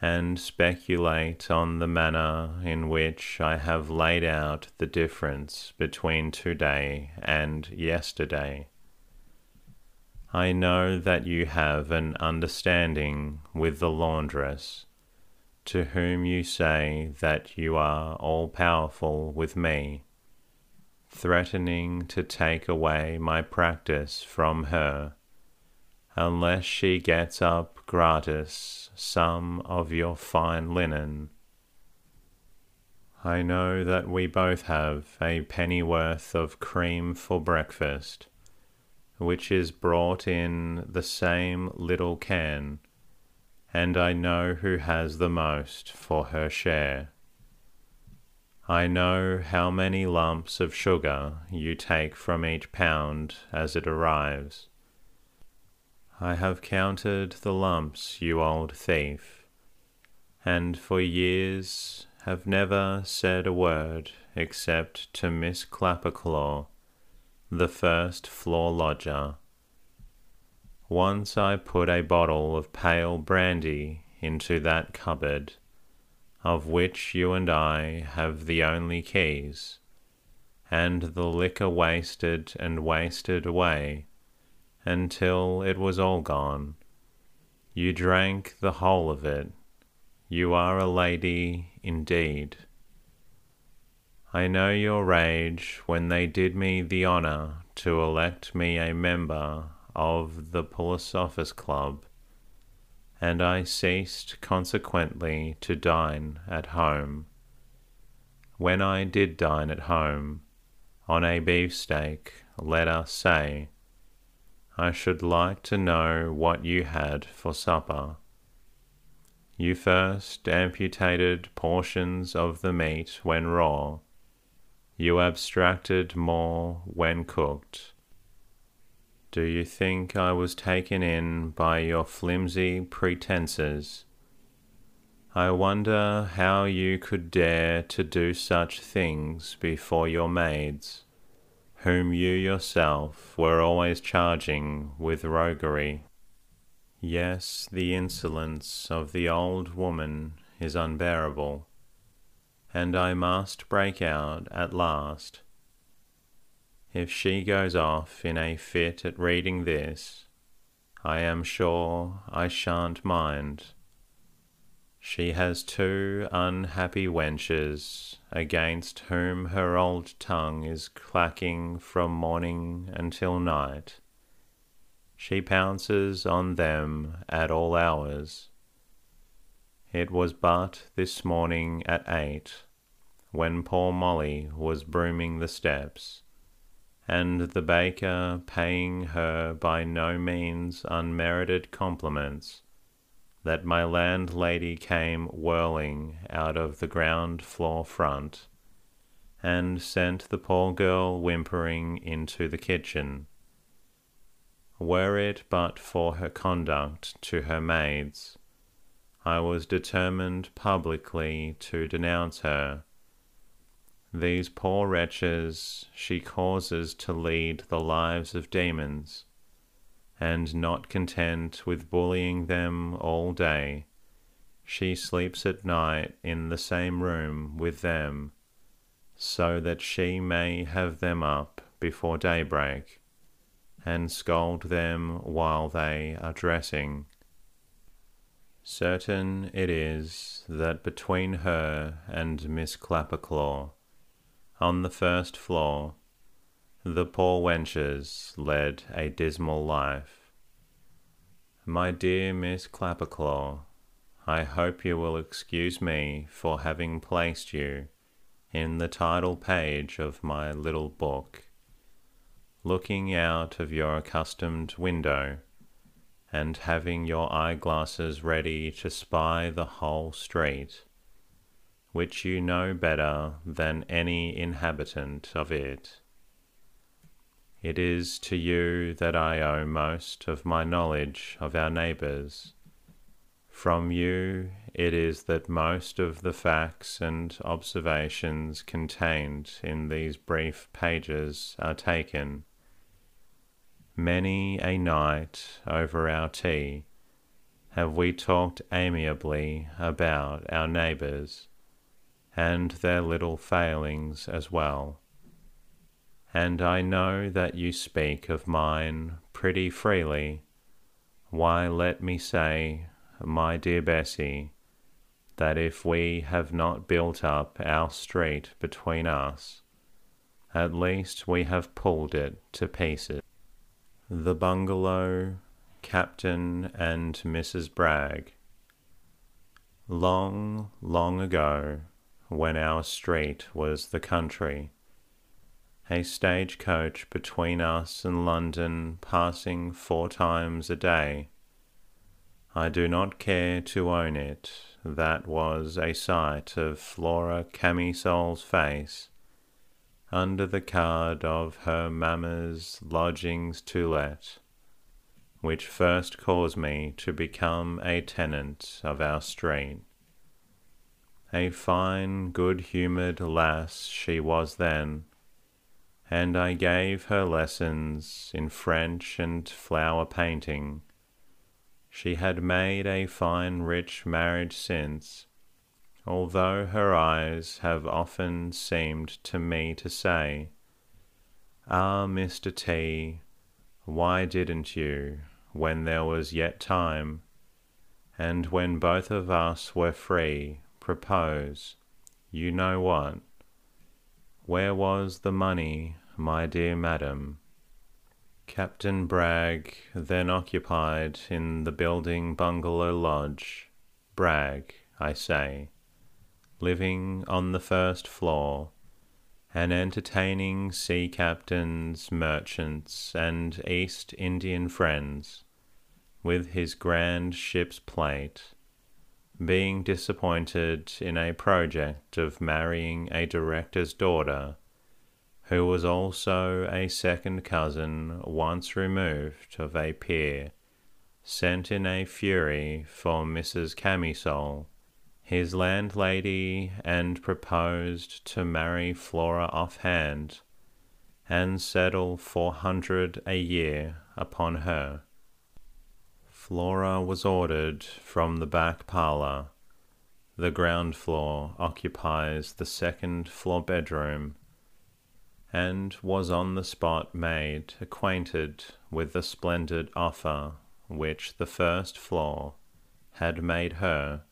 and 0.01 0.39
speculate 0.39 1.49
on 1.49 1.79
the 1.79 1.87
manner 1.87 2.61
in 2.65 2.89
which 2.89 3.39
I 3.39 3.57
have 3.57 3.89
laid 3.89 4.23
out 4.23 4.67
the 4.77 4.85
difference 4.85 5.73
between 5.77 6.31
today 6.31 7.11
and 7.21 7.69
yesterday. 7.69 8.67
I 10.33 10.51
know 10.51 10.97
that 10.97 11.27
you 11.27 11.45
have 11.45 11.91
an 11.91 12.17
understanding 12.19 13.41
with 13.53 13.79
the 13.79 13.89
laundress 13.89 14.85
to 15.65 15.85
whom 15.85 16.25
you 16.25 16.43
say 16.43 17.13
that 17.19 17.57
you 17.57 17.77
are 17.77 18.15
all 18.15 18.47
powerful 18.49 19.31
with 19.31 19.55
me, 19.55 20.03
threatening 21.09 22.05
to 22.07 22.23
take 22.23 22.67
away 22.67 23.17
my 23.17 23.41
practice 23.41 24.21
from 24.21 24.65
her, 24.65 25.13
unless 26.15 26.63
she 26.63 26.99
gets 26.99 27.41
up 27.41 27.79
gratis 27.85 28.89
some 28.95 29.61
of 29.61 29.91
your 29.91 30.15
fine 30.15 30.73
linen. 30.73 31.29
I 33.23 33.41
know 33.41 33.83
that 33.83 34.09
we 34.09 34.27
both 34.27 34.63
have 34.63 35.17
a 35.21 35.41
pennyworth 35.41 36.35
of 36.35 36.59
cream 36.59 37.15
for 37.15 37.39
breakfast, 37.39 38.27
which 39.17 39.51
is 39.51 39.71
brought 39.71 40.27
in 40.27 40.85
the 40.87 41.03
same 41.03 41.71
little 41.75 42.17
can 42.17 42.79
and 43.73 43.97
I 43.97 44.13
know 44.13 44.53
who 44.53 44.77
has 44.77 45.17
the 45.17 45.29
most 45.29 45.91
for 45.91 46.25
her 46.25 46.49
share. 46.49 47.11
I 48.67 48.87
know 48.87 49.41
how 49.43 49.71
many 49.71 50.05
lumps 50.05 50.59
of 50.59 50.75
sugar 50.75 51.39
you 51.51 51.73
take 51.75 52.15
from 52.15 52.45
each 52.45 52.71
pound 52.71 53.35
as 53.51 53.75
it 53.75 53.87
arrives, 53.87 54.69
I 56.25 56.35
have 56.35 56.61
counted 56.61 57.33
the 57.41 57.51
lumps, 57.51 58.21
you 58.21 58.41
old 58.41 58.71
thief, 58.71 59.45
and 60.45 60.79
for 60.79 61.01
years 61.01 62.07
have 62.21 62.47
never 62.47 63.01
said 63.03 63.45
a 63.45 63.51
word 63.51 64.11
except 64.33 65.13
to 65.15 65.29
Miss 65.29 65.65
Clapperclaw, 65.65 66.67
the 67.51 67.67
first 67.67 68.25
floor 68.25 68.71
lodger. 68.71 69.35
Once 70.87 71.37
I 71.37 71.57
put 71.57 71.89
a 71.89 71.99
bottle 71.99 72.55
of 72.55 72.71
pale 72.71 73.17
brandy 73.17 74.05
into 74.21 74.61
that 74.61 74.93
cupboard, 74.93 75.55
of 76.41 76.67
which 76.67 77.13
you 77.13 77.33
and 77.33 77.49
I 77.49 77.99
have 77.99 78.45
the 78.45 78.63
only 78.63 79.01
keys, 79.01 79.79
and 80.71 81.01
the 81.01 81.27
liquor 81.27 81.67
wasted 81.67 82.53
and 82.61 82.85
wasted 82.85 83.45
away 83.45 84.05
until 84.85 85.61
it 85.61 85.77
was 85.77 85.99
all 85.99 86.21
gone. 86.21 86.75
You 87.73 87.93
drank 87.93 88.57
the 88.59 88.73
whole 88.73 89.09
of 89.09 89.25
it. 89.25 89.51
You 90.29 90.53
are 90.53 90.77
a 90.77 90.87
lady 90.87 91.67
indeed. 91.81 92.57
I 94.33 94.47
know 94.47 94.71
your 94.71 95.05
rage 95.05 95.81
when 95.85 96.07
they 96.07 96.25
did 96.25 96.55
me 96.55 96.81
the 96.81 97.05
honour 97.05 97.57
to 97.75 98.01
elect 98.01 98.55
me 98.55 98.77
a 98.77 98.93
member 98.93 99.65
of 99.95 100.51
the 100.51 100.63
Police 100.63 101.13
Office 101.13 101.51
Club, 101.51 102.05
and 103.21 103.41
I 103.41 103.63
ceased 103.63 104.41
consequently 104.41 105.55
to 105.61 105.75
dine 105.75 106.39
at 106.47 106.67
home. 106.67 107.27
When 108.57 108.81
I 108.81 109.03
did 109.03 109.37
dine 109.37 109.69
at 109.69 109.81
home, 109.81 110.41
on 111.07 111.23
a 111.23 111.39
beefsteak, 111.39 112.33
let 112.57 112.87
us 112.87 113.11
say, 113.11 113.69
I 114.77 114.91
should 114.91 115.21
like 115.21 115.61
to 115.63 115.77
know 115.77 116.33
what 116.33 116.65
you 116.65 116.83
had 116.83 117.25
for 117.25 117.53
supper. 117.53 118.15
You 119.55 119.75
first 119.75 120.49
amputated 120.49 121.49
portions 121.53 122.35
of 122.35 122.61
the 122.61 122.73
meat 122.73 123.19
when 123.21 123.45
raw. 123.45 123.99
You 124.97 125.19
abstracted 125.19 126.15
more 126.15 126.81
when 126.85 127.23
cooked. 127.23 127.93
Do 129.31 129.43
you 129.43 129.63
think 129.63 130.15
I 130.15 130.31
was 130.31 130.55
taken 130.55 131.03
in 131.03 131.51
by 131.51 131.79
your 131.79 132.05
flimsy 132.05 132.81
pretences? 132.81 134.05
I 135.35 135.51
wonder 135.51 136.29
how 136.33 136.65
you 136.65 136.97
could 136.97 137.29
dare 137.29 137.83
to 137.83 138.03
do 138.03 138.33
such 138.33 138.79
things 138.79 139.55
before 139.59 140.07
your 140.07 140.29
maids 140.29 141.03
whom 141.83 142.13
you 142.13 142.31
yourself 142.31 143.37
were 143.37 143.61
always 143.61 143.99
charging 143.99 144.91
with 144.97 145.25
roguery. 145.25 146.03
Yes, 147.01 147.67
the 147.71 147.93
insolence 147.93 148.87
of 148.89 149.11
the 149.11 149.27
old 149.27 149.73
woman 149.73 150.35
is 150.61 150.75
unbearable, 150.75 151.67
and 152.73 152.95
I 152.95 153.13
must 153.13 153.67
break 153.67 154.01
out 154.01 154.47
at 154.49 154.73
last. 154.73 155.41
If 156.93 157.11
she 157.11 157.43
goes 157.43 157.75
off 157.75 158.23
in 158.23 158.37
a 158.37 158.55
fit 158.55 159.03
at 159.03 159.19
reading 159.19 159.65
this, 159.65 160.25
I 161.03 161.19
am 161.19 161.43
sure 161.43 162.21
I 162.29 162.47
shan't 162.47 163.03
mind. 163.03 163.65
She 165.01 165.33
has 165.33 165.63
two 165.63 166.29
unhappy 166.31 167.07
wenches 167.07 168.15
against 168.35 168.99
whom 169.09 169.45
her 169.45 169.77
old 169.77 170.19
tongue 170.19 170.63
is 170.63 170.89
clacking 170.89 171.77
from 171.77 172.11
morning 172.11 172.89
until 172.93 173.39
night. 173.39 173.99
She 175.15 175.39
pounces 175.39 176.25
on 176.25 176.55
them 176.55 177.17
at 177.29 177.51
all 177.51 177.75
hours. 177.75 178.49
It 179.91 180.09
was 180.09 180.33
but 180.33 180.87
this 180.95 181.23
morning 181.23 181.83
at 181.85 182.03
eight, 182.09 182.63
when 183.31 183.61
poor 183.61 183.93
Molly 183.93 184.49
was 184.55 184.83
brooming 184.83 185.37
the 185.37 185.47
steps, 185.47 186.23
and 187.07 187.39
the 187.39 187.61
baker 187.61 188.41
paying 188.47 189.03
her 189.03 189.53
by 189.53 189.83
no 189.83 190.17
means 190.17 190.83
unmerited 190.89 191.69
compliments 191.69 192.62
that 193.43 193.65
my 193.65 193.83
landlady 193.83 194.75
came 194.75 195.27
whirling 195.27 196.17
out 196.29 196.55
of 196.55 196.79
the 196.79 196.87
ground 196.87 197.41
floor 197.41 197.83
front, 197.83 198.47
and 199.41 199.81
sent 199.81 200.29
the 200.29 200.37
poor 200.37 200.73
girl 200.73 201.19
whimpering 201.19 201.97
into 201.97 202.47
the 202.47 202.57
kitchen. 202.57 203.27
Were 204.79 205.17
it 205.17 205.43
but 205.49 205.77
for 205.77 206.15
her 206.15 206.29
conduct 206.29 207.21
to 207.23 207.43
her 207.43 207.59
maids, 207.59 208.37
I 209.25 209.39
was 209.39 209.65
determined 209.65 210.53
publicly 210.55 211.55
to 211.59 211.87
denounce 211.87 212.39
her. 212.39 212.83
These 214.13 214.49
poor 214.49 214.87
wretches 214.87 215.85
she 215.93 216.19
causes 216.19 216.93
to 216.95 217.13
lead 217.13 217.63
the 217.69 217.79
lives 217.79 218.35
of 218.35 218.49
demons 218.49 219.25
and 220.23 220.55
not 220.55 220.87
content 220.87 221.65
with 221.65 221.89
bullying 221.89 222.45
them 222.45 222.95
all 222.95 223.33
day, 223.33 223.85
she 224.63 224.95
sleeps 224.95 225.45
at 225.45 225.65
night 225.65 226.15
in 226.23 226.47
the 226.47 226.57
same 226.57 227.03
room 227.03 227.57
with 227.57 227.81
them, 227.81 228.31
so 229.17 229.59
that 229.59 229.81
she 229.81 230.21
may 230.21 230.63
have 230.63 231.01
them 231.01 231.21
up 231.21 231.59
before 231.81 232.17
daybreak, 232.17 233.01
and 233.85 234.09
scold 234.09 234.61
them 234.69 235.19
while 235.23 235.67
they 235.67 236.17
are 236.21 236.31
dressing. 236.31 237.05
Certain 238.63 239.51
it 239.53 239.69
is 239.69 240.45
that 240.47 240.85
between 240.85 241.33
her 241.33 241.99
and 242.07 242.47
Miss 242.47 242.77
Clapperclaw, 242.77 243.71
on 244.61 244.83
the 244.83 244.89
first 244.89 245.35
floor, 245.35 245.95
the 246.85 247.05
poor 247.05 247.41
wenches 247.41 248.33
led 248.37 248.83
a 248.93 249.07
dismal 249.07 249.65
life. 249.65 250.33
My 251.65 251.91
dear 251.91 252.33
Miss 252.33 252.67
Clapperclaw, 252.67 253.61
I 254.27 254.43
hope 254.43 254.83
you 254.83 254.97
will 254.97 255.15
excuse 255.15 255.81
me 255.81 256.27
for 256.29 256.59
having 256.59 256.99
placed 256.99 257.53
you 257.53 257.87
in 258.51 258.79
the 258.79 258.89
title 258.89 259.37
page 259.37 259.97
of 259.97 260.21
my 260.21 260.51
little 260.51 260.89
book, 260.89 261.43
looking 262.65 263.15
out 263.15 263.61
of 263.61 263.71
your 263.71 263.95
accustomed 263.95 264.75
window, 264.77 265.37
and 266.33 266.57
having 266.57 267.05
your 267.05 267.31
eyeglasses 267.31 268.25
ready 268.25 268.71
to 268.71 268.89
spy 268.89 269.49
the 269.49 269.65
whole 269.65 270.11
street, 270.11 270.83
which 271.93 272.25
you 272.25 272.41
know 272.41 272.73
better 272.73 273.35
than 273.45 273.85
any 273.87 274.37
inhabitant 274.37 275.31
of 275.33 275.49
it. 275.49 276.01
It 277.63 277.79
is 277.79 278.19
to 278.19 278.35
you 278.35 278.93
that 278.95 279.15
I 279.15 279.39
owe 279.39 279.65
most 279.65 280.27
of 280.27 280.43
my 280.43 280.65
knowledge 280.65 281.37
of 281.39 281.55
our 281.55 281.69
neighbours. 281.69 282.55
From 283.47 283.89
you 283.89 284.51
it 284.73 284.93
is 284.93 285.23
that 285.23 285.47
most 285.47 285.97
of 285.97 286.23
the 286.23 286.33
facts 286.33 286.99
and 286.99 287.37
observations 287.45 288.63
contained 288.63 289.59
in 289.63 289.87
these 289.87 290.17
brief 290.17 290.67
pages 290.73 291.55
are 291.57 291.73
taken. 291.73 292.43
Many 293.95 294.59
a 294.59 294.77
night 294.77 295.61
over 295.65 296.09
our 296.09 296.27
tea 296.27 296.83
have 297.69 297.95
we 297.95 298.11
talked 298.11 298.61
amiably 298.73 299.69
about 299.79 300.43
our 300.51 300.67
neighbours 300.67 301.47
and 302.35 302.71
their 302.71 303.01
little 303.01 303.37
failings 303.37 304.27
as 304.27 304.51
well 304.51 304.99
and 306.33 306.61
I 306.61 306.81
know 306.81 307.29
that 307.29 307.55
you 307.55 307.71
speak 307.71 308.27
of 308.27 308.47
mine 308.47 309.17
pretty 309.33 309.69
freely. 309.69 310.41
Why, 311.29 311.67
let 311.67 312.01
me 312.01 312.17
say, 312.17 312.87
my 313.23 313.57
dear 313.57 313.81
Bessy, 313.81 314.51
that 315.37 315.57
if 315.57 315.85
we 315.85 316.21
have 316.21 316.51
not 316.51 316.87
built 316.87 317.23
up 317.23 317.59
our 317.63 317.89
street 317.91 318.49
between 318.59 319.05
us, 319.05 319.61
at 320.55 320.73
least 320.73 321.27
we 321.27 321.43
have 321.43 321.75
pulled 321.75 322.15
it 322.15 322.41
to 322.53 322.67
pieces. 322.67 323.21
The 324.09 324.35
bungalow, 324.35 325.35
Captain 325.81 326.71
and 326.75 327.15
Mrs. 327.23 327.73
Bragg. 327.73 328.33
Long, 329.87 330.71
long 330.81 331.21
ago, 331.21 331.81
when 332.29 332.57
our 332.57 332.83
street 332.83 333.47
was 333.53 333.87
the 333.87 333.99
country, 333.99 334.71
a 335.89 336.03
stagecoach 336.03 337.09
between 337.09 337.59
us 337.61 338.05
and 338.05 338.25
London 338.25 338.97
passing 339.01 339.71
four 339.71 340.07
times 340.07 340.69
a 340.69 340.75
day. 340.75 341.29
I 342.55 342.69
do 342.69 342.87
not 342.87 343.19
care 343.19 343.61
to 343.61 343.89
own 343.89 344.15
it. 344.15 344.51
That 344.85 345.27
was 345.27 345.77
a 345.77 345.93
sight 345.93 346.55
of 346.55 346.79
Flora 346.79 347.45
Camisole's 347.51 348.43
face 348.43 349.09
under 350.13 350.45
the 350.45 350.61
card 350.61 351.25
of 351.25 351.55
her 351.63 351.89
mamma's 351.89 352.79
lodgings 352.83 353.61
to 353.61 353.89
let, 353.89 354.37
which 355.41 355.65
first 355.65 356.19
caused 356.19 356.55
me 356.55 356.93
to 356.97 357.11
become 357.11 357.81
a 357.83 357.99
tenant 357.99 358.79
of 358.83 359.01
our 359.01 359.19
street. 359.19 359.79
A 361.33 361.49
fine, 361.49 362.29
good 362.29 362.61
humoured 362.61 363.19
lass 363.19 363.87
she 363.87 364.19
was 364.19 364.57
then, 364.57 365.05
and 366.09 366.37
I 366.37 366.53
gave 366.53 367.05
her 367.05 367.25
lessons 367.25 368.31
in 368.33 368.49
French 368.49 369.19
and 369.19 369.47
flower 369.47 370.05
painting. 370.05 370.81
She 371.89 372.15
had 372.15 372.43
made 372.43 372.87
a 372.87 373.05
fine 373.05 373.61
rich 373.61 374.05
marriage 374.05 374.55
since, 374.57 375.27
although 376.05 376.65
her 376.65 376.93
eyes 376.93 377.59
have 377.59 377.85
often 377.85 378.51
seemed 378.51 379.23
to 379.23 379.39
me 379.39 379.73
to 379.75 379.89
say, 379.89 380.49
Ah, 381.67 382.07
Mr. 382.07 382.53
T, 382.53 383.21
why 383.85 384.25
didn't 384.25 384.75
you, 384.75 385.19
when 385.51 385.83
there 385.83 386.03
was 386.03 386.33
yet 386.33 386.59
time, 386.59 387.21
and 388.17 388.47
when 388.47 388.79
both 388.79 389.11
of 389.11 389.29
us 389.29 389.75
were 389.75 389.91
free, 389.91 390.59
propose, 390.79 391.75
you 392.31 392.51
know 392.51 392.81
what? 392.81 393.19
Where 394.45 394.75
was 394.75 395.19
the 395.19 395.31
money, 395.31 395.95
my 396.17 396.47
dear 396.47 396.75
madam? 396.75 397.39
Captain 398.45 399.07
Bragg 399.07 399.73
then 399.95 400.29
occupied 400.29 401.17
in 401.29 401.63
the 401.63 401.71
building 401.71 402.35
Bungalow 402.35 402.93
Lodge, 402.93 403.71
Bragg, 404.17 404.73
I 404.99 405.13
say, 405.13 405.69
living 406.59 407.23
on 407.29 407.53
the 407.53 407.61
first 407.61 408.05
floor, 408.05 408.71
and 409.53 409.71
entertaining 409.71 410.73
sea 410.73 411.07
captains, 411.07 412.11
merchants, 412.11 413.15
and 413.15 413.65
East 413.65 414.13
Indian 414.17 414.67
friends. 414.67 415.45
With 416.21 416.47
his 416.47 416.75
grand 416.75 417.33
ship's 417.33 417.79
plate, 417.79 418.53
being 419.45 419.83
disappointed 419.83 420.91
in 420.99 421.17
a 421.17 421.33
project 421.33 422.17
of 422.17 422.41
marrying 422.41 423.09
a 423.11 423.25
director's 423.25 423.93
daughter, 423.93 424.55
who 425.43 425.65
was 425.65 425.83
also 425.83 426.67
a 426.71 426.87
second 426.87 427.43
cousin 427.43 428.21
once 428.23 428.75
removed 428.75 429.55
of 429.59 429.75
a 429.75 429.93
peer, 429.93 430.51
sent 431.23 431.71
in 431.71 431.85
a 431.85 432.05
fury 432.05 432.85
for 432.87 433.25
Mrs. 433.25 433.75
Camisole 433.75 434.67
his 435.23 435.55
landlady 435.55 436.73
and 436.83 437.21
proposed 437.21 438.25
to 438.25 438.43
marry 438.43 438.93
Flora 438.93 439.45
offhand 439.45 440.41
and 441.29 441.61
settle 441.61 442.17
four 442.17 442.53
hundred 442.53 443.21
a 443.25 443.37
year 443.37 443.95
upon 444.17 444.55
her. 444.55 445.02
Flora 446.45 447.01
was 447.01 447.23
ordered 447.23 447.83
from 447.83 448.37
the 448.37 448.45
back 448.45 448.85
parlour. 448.85 449.47
The 450.35 450.51
ground 450.51 450.95
floor 450.95 451.55
occupies 451.57 452.51
the 452.51 452.65
second 452.65 453.29
floor 453.29 453.63
bedroom, 453.63 454.35
and 455.53 455.95
was 456.01 456.29
on 456.29 456.55
the 456.55 456.65
spot 456.65 457.15
made 457.15 457.75
acquainted 457.79 458.65
with 458.91 459.13
the 459.13 459.23
splendid 459.23 459.89
offer 459.95 460.55
which 460.89 461.37
the 461.37 461.45
first 461.45 461.97
floor 461.97 462.55
had 463.13 463.41
made 463.41 463.73
her 463.73 464.23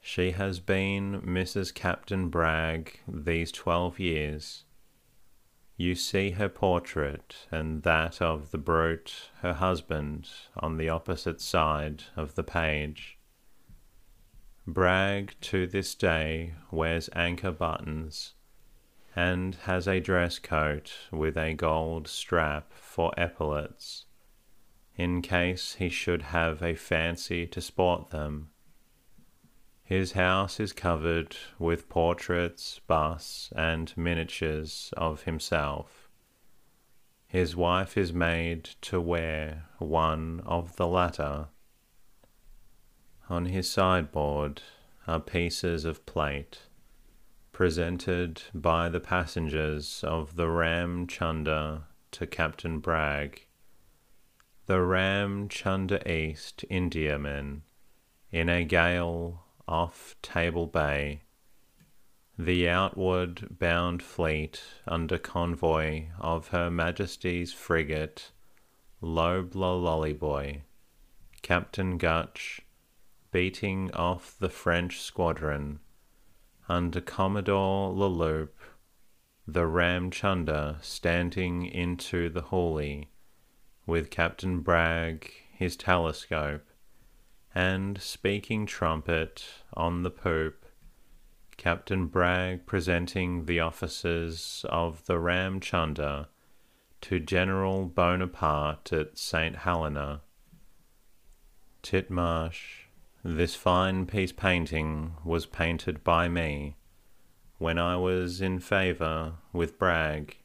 she 0.00 0.30
has 0.30 0.60
been 0.60 1.20
Mrs. 1.20 1.74
Captain 1.74 2.30
Bragg 2.30 3.00
these 3.06 3.52
twelve 3.52 3.98
years. 3.98 4.64
You 5.80 5.94
see 5.94 6.32
her 6.32 6.50
portrait 6.50 7.46
and 7.50 7.84
that 7.84 8.20
of 8.20 8.50
the 8.50 8.58
brute, 8.58 9.30
her 9.40 9.54
husband, 9.54 10.28
on 10.58 10.76
the 10.76 10.90
opposite 10.90 11.40
side 11.40 12.02
of 12.18 12.34
the 12.34 12.42
page. 12.42 13.16
Bragg 14.66 15.36
to 15.40 15.66
this 15.66 15.94
day 15.94 16.52
wears 16.70 17.08
anchor 17.14 17.50
buttons 17.50 18.34
and 19.16 19.54
has 19.62 19.88
a 19.88 20.00
dress 20.00 20.38
coat 20.38 20.92
with 21.10 21.38
a 21.38 21.54
gold 21.54 22.08
strap 22.08 22.74
for 22.74 23.10
epaulets, 23.16 24.04
in 24.96 25.22
case 25.22 25.76
he 25.78 25.88
should 25.88 26.20
have 26.20 26.62
a 26.62 26.74
fancy 26.74 27.46
to 27.46 27.62
sport 27.62 28.10
them 28.10 28.50
his 29.90 30.12
house 30.12 30.60
is 30.60 30.72
covered 30.72 31.36
with 31.58 31.88
portraits, 31.88 32.80
busts, 32.86 33.52
and 33.56 33.92
miniatures 33.96 34.94
of 34.96 35.24
himself. 35.24 36.08
His 37.26 37.56
wife 37.56 37.98
is 37.98 38.12
made 38.12 38.70
to 38.82 39.00
wear 39.00 39.64
one 39.80 40.42
of 40.46 40.76
the 40.76 40.86
latter. 40.86 41.48
On 43.28 43.46
his 43.46 43.68
sideboard 43.68 44.62
are 45.08 45.18
pieces 45.18 45.84
of 45.84 46.06
plate 46.06 46.60
presented 47.50 48.42
by 48.54 48.88
the 48.88 49.00
passengers 49.00 50.04
of 50.04 50.36
the 50.36 50.48
Ram 50.48 51.08
Chunder 51.08 51.82
to 52.12 52.28
Captain 52.28 52.78
Bragg. 52.78 53.44
The 54.66 54.82
Ram 54.82 55.48
Chunder 55.48 56.00
East 56.08 56.64
Indiaman 56.70 57.62
in 58.30 58.48
a 58.48 58.62
gale 58.62 59.46
off 59.70 60.16
Table 60.20 60.66
Bay, 60.66 61.22
the 62.36 62.68
outward 62.68 63.58
bound 63.58 64.02
fleet 64.02 64.62
under 64.86 65.16
convoy 65.16 66.06
of 66.18 66.48
Her 66.48 66.70
Majesty's 66.70 67.52
frigate 67.52 68.32
Loblolly 69.00 70.12
Boy, 70.12 70.62
Captain 71.42 71.98
Gutch, 71.98 72.62
beating 73.30 73.92
off 73.92 74.36
the 74.38 74.50
French 74.50 75.00
squadron 75.00 75.78
under 76.68 77.00
Commodore 77.00 77.92
Leloup, 77.94 78.54
the 79.46 79.66
Ram 79.66 80.10
Chunder 80.10 80.78
standing 80.82 81.64
into 81.64 82.28
the 82.28 82.42
Hooghly, 82.42 83.10
with 83.86 84.10
Captain 84.10 84.60
Bragg 84.60 85.30
his 85.52 85.76
telescope 85.76 86.69
and 87.54 88.00
speaking 88.00 88.66
trumpet 88.66 89.44
on 89.74 90.02
the 90.02 90.10
poop, 90.10 90.64
Captain 91.56 92.06
Bragg 92.06 92.64
presenting 92.64 93.44
the 93.44 93.60
officers 93.60 94.64
of 94.68 95.04
the 95.06 95.18
Ram 95.18 95.60
Chunder 95.60 96.28
to 97.02 97.18
General 97.18 97.86
Bonaparte 97.86 98.92
at 98.92 99.18
St. 99.18 99.56
Helena. 99.56 100.20
Titmarsh, 101.82 102.84
this 103.24 103.54
fine 103.54 104.06
piece 104.06 104.32
painting 104.32 105.14
was 105.24 105.46
painted 105.46 106.04
by 106.04 106.28
me 106.28 106.76
when 107.58 107.78
I 107.78 107.96
was 107.96 108.40
in 108.40 108.58
favour 108.58 109.34
with 109.52 109.78
Bragg. 109.78 110.38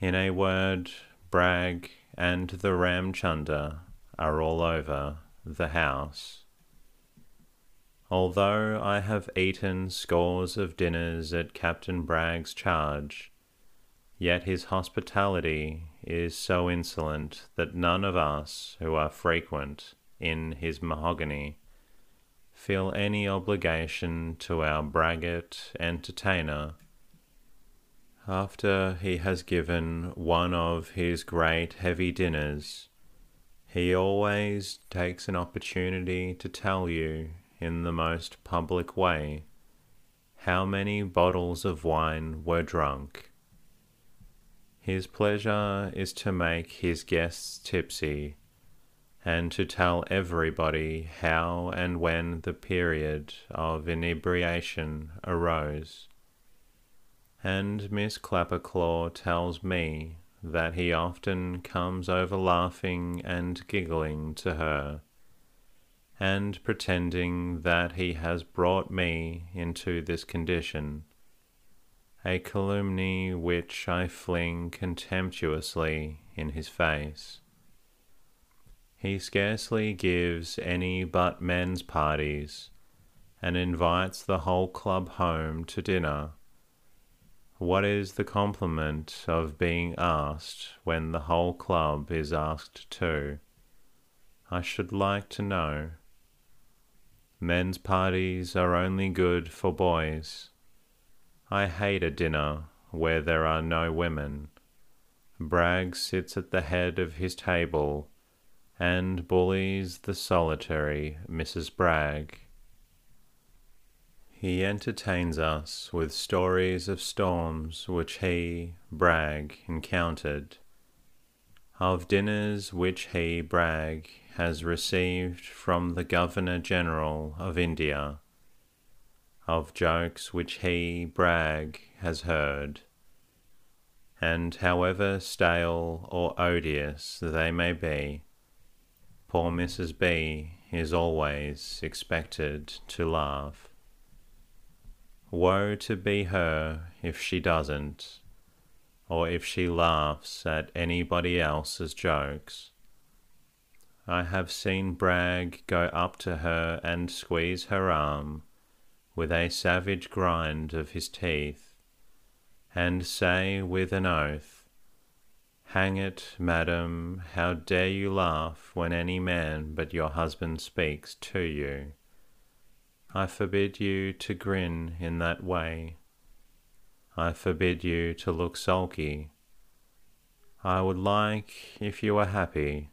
In 0.00 0.14
a 0.14 0.30
word, 0.30 0.90
Bragg 1.30 1.90
and 2.16 2.50
the 2.50 2.74
Ram 2.74 3.12
Chunder 3.12 3.80
are 4.18 4.40
all 4.40 4.60
over 4.60 5.18
the 5.44 5.68
house. 5.68 6.44
Although 8.10 8.80
I 8.82 9.00
have 9.00 9.28
eaten 9.36 9.90
scores 9.90 10.56
of 10.56 10.76
dinners 10.76 11.34
at 11.34 11.52
Captain 11.52 12.02
Bragg's 12.02 12.54
charge, 12.54 13.32
yet 14.18 14.44
his 14.44 14.64
hospitality 14.64 15.84
is 16.02 16.34
so 16.36 16.70
insolent 16.70 17.48
that 17.56 17.74
none 17.74 18.04
of 18.04 18.16
us 18.16 18.76
who 18.78 18.94
are 18.94 19.10
frequent 19.10 19.94
in 20.18 20.52
his 20.52 20.82
mahogany 20.82 21.58
feel 22.52 22.92
any 22.96 23.28
obligation 23.28 24.36
to 24.38 24.62
our 24.64 24.82
braggart 24.82 25.72
entertainer. 25.78 26.74
After 28.26 28.98
he 29.00 29.18
has 29.18 29.42
given 29.42 30.12
one 30.14 30.52
of 30.52 30.90
his 30.90 31.24
great 31.24 31.74
heavy 31.74 32.10
dinners, 32.10 32.87
he 33.68 33.94
always 33.94 34.78
takes 34.88 35.28
an 35.28 35.36
opportunity 35.36 36.34
to 36.34 36.48
tell 36.48 36.88
you, 36.88 37.30
in 37.60 37.82
the 37.82 37.92
most 37.92 38.42
public 38.42 38.96
way, 38.96 39.44
how 40.36 40.64
many 40.64 41.02
bottles 41.02 41.66
of 41.66 41.84
wine 41.84 42.42
were 42.44 42.62
drunk. 42.62 43.30
His 44.80 45.06
pleasure 45.06 45.92
is 45.94 46.14
to 46.14 46.32
make 46.32 46.72
his 46.72 47.04
guests 47.04 47.58
tipsy, 47.58 48.36
and 49.22 49.52
to 49.52 49.66
tell 49.66 50.02
everybody 50.10 51.10
how 51.20 51.70
and 51.76 52.00
when 52.00 52.40
the 52.40 52.54
period 52.54 53.34
of 53.50 53.86
inebriation 53.86 55.10
arose. 55.26 56.08
And 57.44 57.92
Miss 57.92 58.16
Clapperclaw 58.16 59.12
tells 59.12 59.62
me 59.62 60.16
that 60.42 60.74
he 60.74 60.92
often 60.92 61.60
comes 61.60 62.08
over 62.08 62.36
laughing 62.36 63.20
and 63.24 63.66
giggling 63.66 64.34
to 64.34 64.54
her, 64.54 65.00
and 66.20 66.62
pretending 66.62 67.60
that 67.60 67.92
he 67.92 68.14
has 68.14 68.42
brought 68.42 68.90
me 68.90 69.50
into 69.54 70.02
this 70.02 70.24
condition, 70.24 71.04
a 72.24 72.38
calumny 72.38 73.34
which 73.34 73.88
I 73.88 74.08
fling 74.08 74.70
contemptuously 74.70 76.20
in 76.34 76.50
his 76.50 76.68
face. 76.68 77.40
He 78.96 79.18
scarcely 79.18 79.92
gives 79.92 80.58
any 80.58 81.04
but 81.04 81.40
men's 81.40 81.82
parties, 81.82 82.70
and 83.40 83.56
invites 83.56 84.22
the 84.24 84.40
whole 84.40 84.66
club 84.66 85.10
home 85.10 85.64
to 85.66 85.80
dinner. 85.80 86.30
What 87.58 87.84
is 87.84 88.12
the 88.12 88.24
compliment 88.24 89.24
of 89.26 89.58
being 89.58 89.96
asked 89.98 90.74
when 90.84 91.10
the 91.10 91.22
whole 91.22 91.54
club 91.54 92.12
is 92.12 92.32
asked 92.32 92.88
too? 92.88 93.40
I 94.48 94.60
should 94.60 94.92
like 94.92 95.28
to 95.30 95.42
know. 95.42 95.90
Men's 97.40 97.76
parties 97.76 98.54
are 98.54 98.76
only 98.76 99.08
good 99.08 99.50
for 99.50 99.72
boys. 99.72 100.50
I 101.50 101.66
hate 101.66 102.04
a 102.04 102.12
dinner 102.12 102.66
where 102.90 103.20
there 103.20 103.44
are 103.44 103.62
no 103.62 103.90
women. 103.92 104.50
Bragg 105.40 105.96
sits 105.96 106.36
at 106.36 106.52
the 106.52 106.60
head 106.60 107.00
of 107.00 107.14
his 107.14 107.34
table 107.34 108.08
and 108.78 109.26
bullies 109.26 109.98
the 109.98 110.14
solitary 110.14 111.18
Mrs. 111.28 111.74
Bragg. 111.74 112.38
He 114.40 114.64
entertains 114.64 115.36
us 115.36 115.92
with 115.92 116.12
stories 116.12 116.88
of 116.88 117.00
storms 117.00 117.88
which 117.88 118.18
he, 118.18 118.74
Bragg, 118.92 119.58
encountered, 119.66 120.58
of 121.80 122.06
dinners 122.06 122.72
which 122.72 123.06
he, 123.06 123.40
Bragg, 123.40 124.08
has 124.34 124.62
received 124.62 125.44
from 125.44 125.96
the 125.96 126.04
Governor 126.04 126.60
General 126.60 127.34
of 127.36 127.58
India, 127.58 128.20
of 129.48 129.74
jokes 129.74 130.32
which 130.32 130.58
he, 130.58 131.04
Bragg, 131.04 131.80
has 131.96 132.20
heard, 132.20 132.82
and 134.20 134.54
however 134.54 135.18
stale 135.18 136.08
or 136.12 136.40
odious 136.40 137.18
they 137.20 137.50
may 137.50 137.72
be, 137.72 138.22
poor 139.26 139.50
Mrs. 139.50 139.98
B 139.98 140.52
is 140.70 140.92
always 140.92 141.80
expected 141.82 142.68
to 142.86 143.10
laugh. 143.10 143.67
Woe 145.30 145.74
to 145.74 145.96
be 145.96 146.24
her 146.24 146.92
if 147.02 147.20
she 147.20 147.38
doesn't, 147.38 148.20
or 149.08 149.28
if 149.28 149.44
she 149.44 149.68
laughs 149.68 150.46
at 150.46 150.70
anybody 150.74 151.40
else's 151.40 151.92
jokes. 151.92 152.70
I 154.06 154.22
have 154.22 154.50
seen 154.50 154.94
Bragg 154.94 155.64
go 155.66 155.84
up 155.86 156.16
to 156.20 156.38
her 156.38 156.80
and 156.82 157.10
squeeze 157.10 157.64
her 157.64 157.90
arm 157.90 158.44
with 159.14 159.30
a 159.30 159.50
savage 159.50 160.08
grind 160.08 160.72
of 160.72 160.92
his 160.92 161.10
teeth, 161.10 161.74
and 162.74 163.04
say 163.04 163.60
with 163.60 163.92
an 163.92 164.06
oath, 164.06 164.64
Hang 165.72 165.98
it, 165.98 166.36
madam, 166.38 167.22
how 167.34 167.52
dare 167.52 167.88
you 167.88 168.10
laugh 168.10 168.70
when 168.72 168.94
any 168.94 169.20
man 169.20 169.74
but 169.74 169.92
your 169.92 170.08
husband 170.08 170.62
speaks 170.62 171.14
to 171.16 171.40
you? 171.40 171.92
I 173.14 173.26
forbid 173.26 173.80
you 173.80 174.12
to 174.12 174.34
grin 174.34 174.96
in 175.00 175.18
that 175.18 175.42
way. 175.42 175.96
I 177.16 177.32
forbid 177.32 177.82
you 177.82 178.12
to 178.14 178.30
look 178.30 178.56
sulky. 178.56 179.30
I 180.62 180.82
would 180.82 180.98
like 180.98 181.52
if 181.80 182.02
you 182.02 182.16
were 182.16 182.26
happy. 182.26 182.90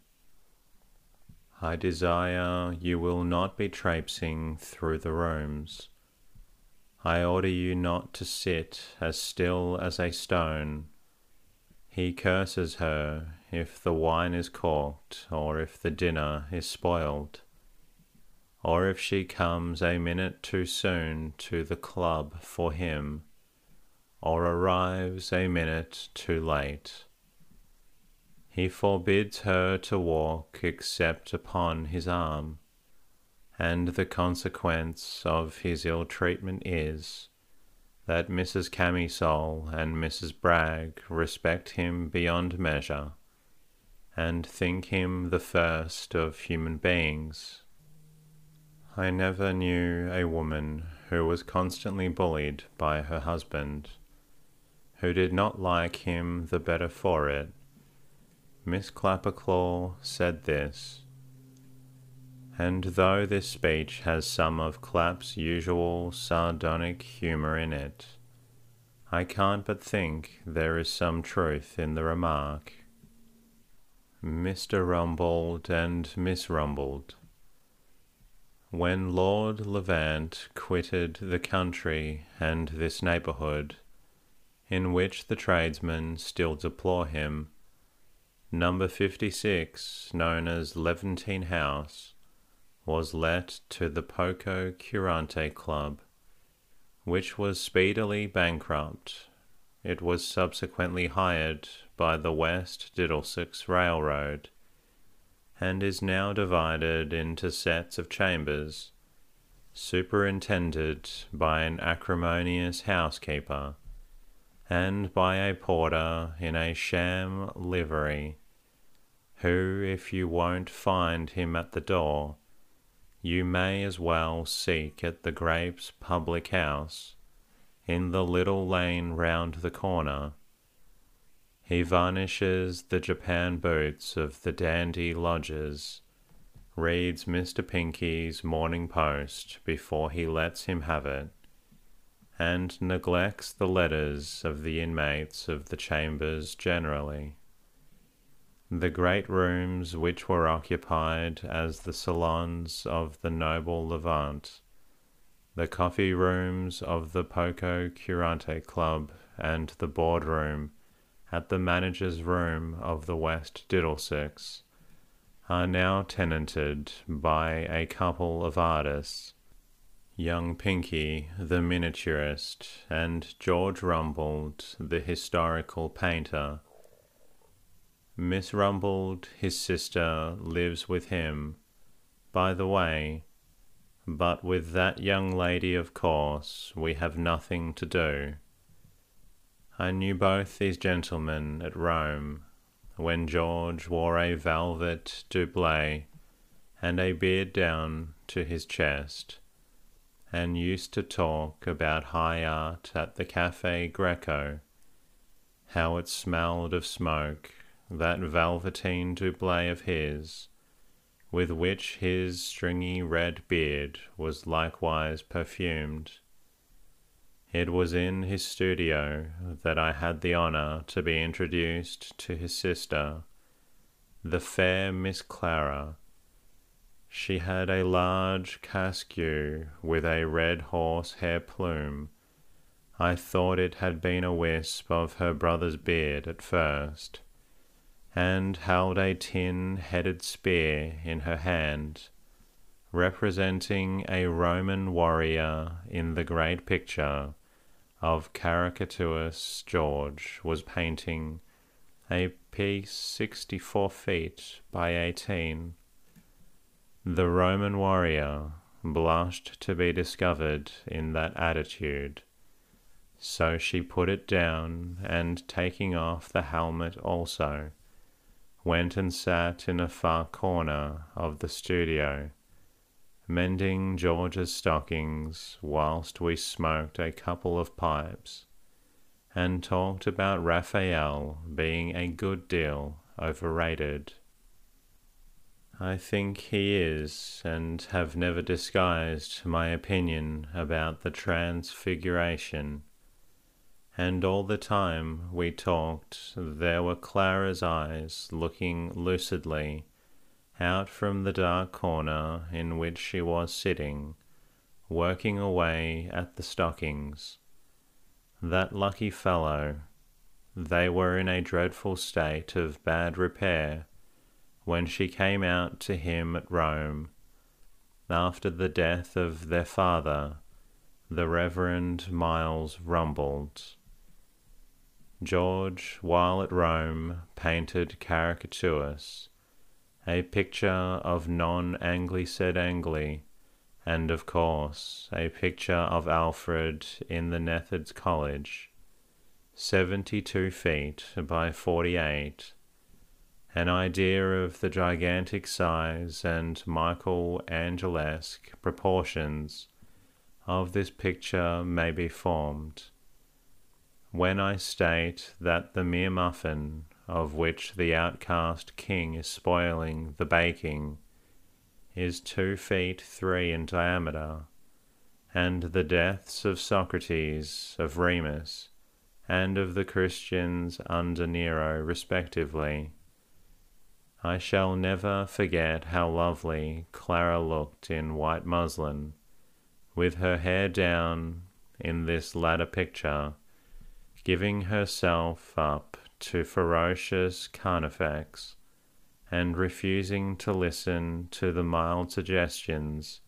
I 1.62 1.76
desire 1.76 2.74
you 2.80 2.98
will 2.98 3.24
not 3.24 3.58
be 3.58 3.68
traipsing 3.68 4.56
through 4.58 5.00
the 5.00 5.12
rooms. 5.12 5.90
I 7.04 7.24
order 7.24 7.50
you 7.50 7.76
not 7.76 8.14
to 8.14 8.26
sit 8.26 8.84
as 9.02 9.22
still 9.22 9.78
as 9.82 10.00
a 10.00 10.12
stone. 10.12 10.86
He 11.88 12.14
curses 12.14 12.76
her 12.76 13.36
if 13.52 13.84
the 13.84 13.94
wine 13.94 14.34
is 14.34 14.50
corked 14.50 15.28
or 15.30 15.60
if 15.60 15.80
the 15.80 15.92
dinner 15.92 16.46
is 16.52 16.66
spoiled 16.66 17.42
or 18.68 18.90
if 18.90 19.00
she 19.00 19.24
comes 19.24 19.84
a 19.84 20.00
minute 20.00 20.42
too 20.42 20.66
soon 20.66 21.32
to 21.38 21.64
the 21.64 21.76
club 21.76 22.42
for 22.42 22.72
him, 22.72 23.22
or 24.24 24.44
arrives 24.48 25.32
a 25.32 25.48
minute 25.48 26.10
too 26.16 26.44
late. 26.44 27.06
He 28.50 28.68
forbids 28.68 29.42
her 29.42 29.78
to 29.78 30.00
walk 30.00 30.62
except 30.64 31.32
upon 31.32 31.86
his 31.86 32.08
arm, 32.08 32.58
and 33.60 33.90
the 33.90 34.06
consequence 34.06 35.22
of 35.28 35.60
his 35.60 35.86
ill 35.86 36.04
treatment 36.04 36.64
is 36.66 37.30
that 38.08 38.32
Mrs. 38.32 38.72
Camisole 38.72 39.70
and 39.72 39.96
Mrs. 39.98 40.34
Bragg 40.42 41.04
respect 41.08 41.72
him 41.72 42.10
beyond 42.10 42.58
measure, 42.58 43.12
and 44.18 44.44
think 44.44 44.86
him 44.86 45.30
the 45.30 45.40
first 45.40 46.16
of 46.16 46.40
human 46.40 46.78
beings 46.78 47.62
I 48.98 49.10
never 49.10 49.52
knew 49.52 50.10
a 50.10 50.24
woman 50.24 50.86
who 51.10 51.26
was 51.26 51.44
constantly 51.44 52.08
bullied 52.08 52.64
by 52.78 53.02
her 53.02 53.20
husband, 53.20 53.90
who 55.00 55.12
did 55.12 55.34
not 55.34 55.62
like 55.62 55.98
him 55.98 56.48
the 56.50 56.60
better 56.60 56.88
for 56.88 57.30
it. 57.30 57.50
Miss 58.64 58.90
Clapperclaw 58.90 59.96
said 60.02 60.46
this, 60.46 61.02
and 62.58 62.86
though 62.86 63.26
this 63.26 63.50
speech 63.50 64.00
has 64.02 64.26
some 64.26 64.62
of 64.62 64.82
Clapp's 64.82 65.36
usual 65.36 66.14
sardonic 66.14 67.02
humour 67.02 67.58
in 67.58 67.74
it, 67.74 68.06
I 69.12 69.26
can't 69.26 69.66
but 69.66 69.84
think 69.84 70.42
there 70.46 70.78
is 70.78 70.90
some 70.90 71.22
truth 71.22 71.78
in 71.78 71.96
the 71.96 72.04
remark. 72.06 72.72
Mr. 74.24 74.88
Rumbold 74.88 75.70
and 75.70 76.10
Miss 76.16 76.48
Rumbold 76.50 77.16
when 78.78 79.16
Lord 79.16 79.66
Levant 79.66 80.50
quitted 80.54 81.16
the 81.22 81.40
country 81.40 82.26
and 82.40 82.68
this 82.70 83.02
neighbourhood, 83.02 83.78
in 84.70 84.92
which 84.92 85.28
the 85.28 85.36
tradesmen 85.36 86.18
still 86.18 86.56
deplore 86.56 87.06
him, 87.06 87.52
number 88.52 88.88
56, 88.88 90.14
known 90.14 90.48
as 90.48 90.76
Levantine 90.76 91.44
House, 91.44 92.14
was 92.86 93.14
let 93.14 93.60
to 93.70 93.90
the 93.90 94.04
Poco 94.04 94.72
Curante 94.72 95.50
Club, 95.54 96.02
which 97.04 97.38
was 97.38 97.60
speedily 97.60 98.28
bankrupt. 98.28 99.28
It 99.84 100.02
was 100.02 100.26
subsequently 100.26 101.08
hired 101.08 101.70
by 101.96 102.18
the 102.18 102.34
West 102.34 102.92
Diddlesex 102.96 103.70
Railroad 103.70 104.50
and 105.60 105.82
is 105.82 106.02
now 106.02 106.34
divided 106.34 107.14
into 107.14 107.50
sets 107.52 107.98
of 107.98 108.10
chambers, 108.10 108.92
superintended 109.74 111.10
by 111.32 111.64
an 111.64 111.80
acrimonious 111.80 112.82
housekeeper, 112.82 113.76
and 114.70 115.14
by 115.14 115.38
a 115.38 115.54
porter 115.54 116.36
in 116.40 116.56
a 116.56 116.74
sham 116.74 117.50
livery, 117.56 118.38
who, 119.38 119.84
if 119.86 120.12
you 120.12 120.28
won't 120.28 120.70
find 120.70 121.32
him 121.32 121.56
at 121.56 121.72
the 121.72 121.82
door, 121.82 122.38
you 123.22 123.44
may 123.44 123.84
as 123.84 124.00
well 124.00 124.46
seek 124.46 125.04
at 125.04 125.24
the 125.24 125.32
Grapes 125.32 125.92
public 126.00 126.50
house, 126.50 127.16
in 127.88 128.12
the 128.12 128.24
little 128.24 128.68
lane 128.68 129.12
round 129.12 129.56
the 129.56 129.72
corner 129.72 130.34
he 131.66 131.82
varnishes 131.82 132.84
the 132.84 133.00
Japan 133.00 133.58
boats 133.58 134.16
of 134.16 134.44
the 134.44 134.52
dandy 134.52 135.16
lodgers, 135.16 136.02
reads 136.76 137.26
Mr. 137.26 137.68
Pinky's 137.68 138.44
Morning 138.44 138.88
Post 138.88 139.58
before 139.64 140.12
he 140.12 140.28
lets 140.28 140.66
him 140.66 140.82
have 140.82 141.08
it, 141.08 141.30
and 142.38 142.80
neglects 142.80 143.52
the 143.52 143.68
letters 143.68 144.46
of 144.46 144.62
the 144.62 144.80
inmates 144.80 145.48
of 145.48 145.70
the 145.70 145.76
chambers 145.76 146.54
generally. 146.54 147.36
The 148.70 148.92
great 148.92 149.28
rooms 149.28 149.98
which 149.98 150.30
were 150.30 150.48
occupied 150.48 151.42
as 151.44 151.80
the 151.80 151.94
salons 151.94 152.86
of 152.86 153.20
the 153.22 153.32
noble 153.32 153.88
Levant, 153.88 154.62
the 155.56 155.68
coffee 155.68 156.14
rooms 156.14 156.84
of 156.84 157.12
the 157.12 157.24
Poco 157.24 157.90
Curante 157.90 158.60
Club, 158.68 159.12
and 159.36 159.70
the 159.80 159.88
board 159.88 160.26
room 160.26 160.72
at 161.36 161.50
the 161.50 161.60
manager's 161.60 162.24
room 162.24 162.78
of 162.82 163.08
the 163.08 163.16
West 163.18 163.66
Diddlesex 163.68 164.64
are 165.50 165.68
now 165.68 166.02
tenanted 166.02 166.94
by 167.10 167.68
a 167.70 167.86
couple 167.86 168.46
of 168.46 168.58
artists, 168.58 169.34
young 170.16 170.56
Pinky, 170.56 171.28
the 171.38 171.60
miniaturist, 171.60 172.78
and 172.90 173.38
George 173.38 173.82
Rumbold, 173.82 174.78
the 174.80 175.02
historical 175.02 175.90
painter. 175.90 176.62
Miss 178.16 178.52
Rumbold, 178.54 179.26
his 179.38 179.60
sister, 179.60 180.38
lives 180.40 180.88
with 180.88 181.10
him, 181.10 181.58
by 182.32 182.54
the 182.54 182.68
way, 182.68 183.26
but 184.08 184.42
with 184.42 184.72
that 184.72 185.02
young 185.02 185.32
lady, 185.32 185.76
of 185.76 185.94
course, 185.94 186.72
we 186.78 186.94
have 186.94 187.18
nothing 187.18 187.74
to 187.74 187.86
do. 187.86 188.36
I 189.78 189.92
knew 189.92 190.16
both 190.16 190.58
these 190.58 190.78
gentlemen 190.78 191.62
at 191.62 191.76
Rome, 191.76 192.46
when 192.96 193.28
George 193.28 193.90
wore 193.90 194.18
a 194.18 194.36
velvet 194.36 195.26
doublet 195.30 196.06
and 196.82 197.00
a 197.00 197.12
beard 197.12 197.52
down 197.52 198.14
to 198.28 198.46
his 198.46 198.66
chest, 198.66 199.40
and 200.32 200.58
used 200.58 200.94
to 200.94 201.04
talk 201.04 201.68
about 201.68 202.06
high 202.06 202.46
art 202.46 202.92
at 202.96 203.16
the 203.16 203.26
Cafe 203.26 203.90
Greco, 203.90 204.62
how 205.68 205.98
it 205.98 206.08
smelled 206.08 206.74
of 206.74 206.86
smoke, 206.86 207.52
that 207.90 208.20
velveteen 208.20 209.14
doublet 209.14 209.70
of 209.70 209.82
his, 209.82 210.48
with 211.32 211.52
which 211.52 211.98
his 211.98 212.42
stringy 212.42 213.02
red 213.02 213.46
beard 213.50 214.00
was 214.16 214.48
likewise 214.48 215.22
perfumed. 215.22 216.20
It 217.58 217.70
was 217.70 217.94
in 217.94 218.24
his 218.24 218.46
studio 218.46 219.28
that 219.64 219.80
I 219.80 219.94
had 219.94 220.20
the 220.20 220.36
honour 220.36 220.84
to 220.88 221.02
be 221.02 221.24
introduced 221.24 222.18
to 222.18 222.36
his 222.36 222.54
sister, 222.54 223.24
the 224.22 224.42
fair 224.42 224.92
Miss 224.92 225.22
Clara. 225.22 225.96
She 227.08 227.40
had 227.40 227.70
a 227.70 227.86
large 227.86 228.62
casque 228.62 229.16
with 229.82 230.04
a 230.04 230.26
red 230.26 230.64
horsehair 230.64 231.40
plume. 231.40 232.10
I 233.00 233.16
thought 233.16 233.58
it 233.58 233.76
had 233.76 234.02
been 234.02 234.26
a 234.26 234.34
wisp 234.34 234.92
of 234.92 235.14
her 235.14 235.34
brother's 235.34 235.78
beard 235.78 236.28
at 236.28 236.42
first, 236.42 237.22
and 238.14 238.58
held 238.58 238.98
a 238.98 239.16
tin 239.16 239.78
headed 239.78 240.22
spear 240.22 241.00
in 241.06 241.22
her 241.22 241.38
hand, 241.38 242.10
representing 242.92 244.04
a 244.10 244.26
Roman 244.26 244.92
warrior 244.92 245.78
in 245.90 246.16
the 246.16 246.26
great 246.26 246.66
picture 246.66 247.34
of 248.06 248.32
Caractacus 248.34 249.64
George 249.66 250.40
was 250.44 250.62
painting 250.62 251.40
a 252.12 252.28
piece 252.52 252.92
64 252.92 253.90
feet 253.90 254.62
by 254.72 254.96
18. 254.96 255.74
The 257.04 257.28
Roman 257.28 257.80
warrior 257.80 258.52
blushed 258.84 259.60
to 259.62 259.74
be 259.74 259.92
discovered 259.92 260.72
in 260.86 261.14
that 261.14 261.36
attitude. 261.36 262.22
So 263.18 263.58
she 263.58 263.82
put 263.82 264.08
it 264.08 264.28
down, 264.28 265.00
and 265.04 265.48
taking 265.48 265.96
off 265.96 266.30
the 266.30 266.44
helmet 266.44 266.98
also, 266.98 267.72
went 268.64 268.98
and 268.98 269.12
sat 269.12 269.68
in 269.68 269.80
a 269.80 269.90
far 269.90 270.26
corner 270.26 271.06
of 271.16 271.40
the 271.40 271.50
studio 271.50 272.30
mending 273.28 273.98
George's 273.98 274.54
stockings 274.54 275.58
whilst 275.62 276.22
we 276.22 276.36
smoked 276.36 277.00
a 277.00 277.12
couple 277.12 277.60
of 277.60 277.76
pipes 277.76 278.46
and 279.34 279.64
talked 279.64 280.08
about 280.08 280.44
Raphael 280.44 281.40
being 281.54 281.96
a 281.96 282.08
good 282.08 282.48
deal 282.48 282.98
overrated. 283.20 284.14
I 285.78 285.98
think 285.98 286.38
he 286.38 286.78
is, 286.78 287.42
and 287.44 287.82
have 287.92 288.16
never 288.16 288.42
disguised 288.42 289.46
my 289.46 289.68
opinion 289.68 290.48
about 290.54 291.02
the 291.02 291.12
Transfiguration. 291.12 292.84
And 293.98 294.24
all 294.24 294.44
the 294.44 294.58
time 294.58 295.34
we 295.34 295.52
talked, 295.52 296.34
there 296.38 296.82
were 296.82 296.96
Clara's 296.96 297.62
eyes 297.62 298.30
looking 298.32 298.94
lucidly 298.94 299.86
out 300.60 300.90
from 300.90 301.24
the 301.24 301.34
dark 301.34 301.72
corner 301.72 302.48
in 302.52 302.78
which 302.78 302.98
she 302.98 303.22
was 303.22 303.54
sitting, 303.54 304.16
working 304.88 305.38
away 305.38 306.10
at 306.14 306.36
the 306.36 306.44
stockings. 306.44 307.38
That 308.42 308.74
lucky 308.74 309.10
fellow, 309.10 309.82
they 310.56 310.88
were 310.88 311.18
in 311.18 311.28
a 311.28 311.42
dreadful 311.42 311.96
state 311.96 312.56
of 312.56 312.84
bad 312.84 313.18
repair 313.18 313.88
when 314.64 314.86
she 314.86 315.08
came 315.08 315.44
out 315.44 315.80
to 315.82 315.96
him 315.96 316.36
at 316.36 316.50
Rome, 316.50 317.10
after 318.10 318.50
the 318.50 318.70
death 318.70 319.16
of 319.16 319.50
their 319.50 319.66
father, 319.66 320.38
the 321.10 321.28
Reverend 321.28 322.12
Miles 322.12 322.80
Rumbold. 322.80 323.76
George, 325.22 326.00
while 326.02 326.42
at 326.42 326.52
Rome, 326.52 327.22
painted 327.36 328.00
caricatures 328.00 329.30
a 330.08 330.22
picture 330.22 330.68
of 330.68 331.28
non 331.28 331.76
Angli 331.78 332.26
sed 332.26 332.58
Angeli, 332.58 333.24
and 333.86 334.12
of 334.12 334.26
course 334.26 335.10
a 335.12 335.30
picture 335.30 335.74
of 335.74 336.08
Alfred 336.08 336.86
in 337.10 337.30
the 337.30 337.40
Neatherd's 337.40 337.92
Cottage, 337.92 338.72
72 339.56 340.52
feet 340.52 341.06
by 341.16 341.52
48. 341.52 342.54
An 343.56 343.70
idea 343.70 344.44
of 344.44 344.60
the 344.60 344.70
gigantic 344.70 345.48
size 345.48 346.26
and 346.26 346.62
Michael 346.68 347.42
Angelesque 347.48 348.52
proportions 348.62 349.70
of 350.46 350.74
this 350.74 350.90
picture 350.90 351.64
may 351.64 351.92
be 351.92 352.10
formed. 352.10 352.84
When 354.12 354.40
I 354.40 354.58
state 354.58 355.36
that 355.40 355.74
the 355.74 355.84
mere 355.84 356.10
muffin 356.10 356.86
of 357.08 357.34
which 357.34 357.74
the 357.76 357.94
outcast 357.94 358.76
king 358.76 359.14
is 359.14 359.28
spoiling 359.28 360.16
the 360.18 360.26
baking, 360.26 360.98
is 361.96 362.20
two 362.20 362.58
feet 362.58 363.00
three 363.00 363.52
in 363.52 363.66
diameter, 363.66 364.42
and 365.34 365.64
the 365.64 365.84
deaths 365.84 366.46
of 366.46 366.60
Socrates, 366.60 367.76
of 367.78 367.98
Remus, 367.98 368.70
and 369.28 369.58
of 369.58 369.74
the 369.74 369.86
Christians 369.86 370.80
under 370.88 371.26
Nero, 371.28 371.82
respectively. 371.82 372.92
I 374.24 374.38
shall 374.38 374.76
never 374.76 375.26
forget 375.28 375.86
how 375.86 376.10
lovely 376.10 376.88
Clara 376.92 377.40
looked 377.40 377.92
in 377.92 378.16
white 378.16 378.46
muslin, 378.46 379.14
with 379.96 380.16
her 380.16 380.38
hair 380.38 380.68
down 380.68 381.44
in 381.80 382.06
this 382.06 382.36
latter 382.36 382.66
picture, 382.66 383.34
giving 384.24 384.64
herself 384.64 385.54
up 385.58 385.98
to 386.26 386.44
ferocious 386.44 387.48
carnifex, 387.48 388.56
and 389.30 389.56
refusing 389.56 390.36
to 390.38 390.52
listen 390.52 391.28
to 391.30 391.52
the 391.52 391.64
mild 391.64 392.12
suggestions 392.12 393.22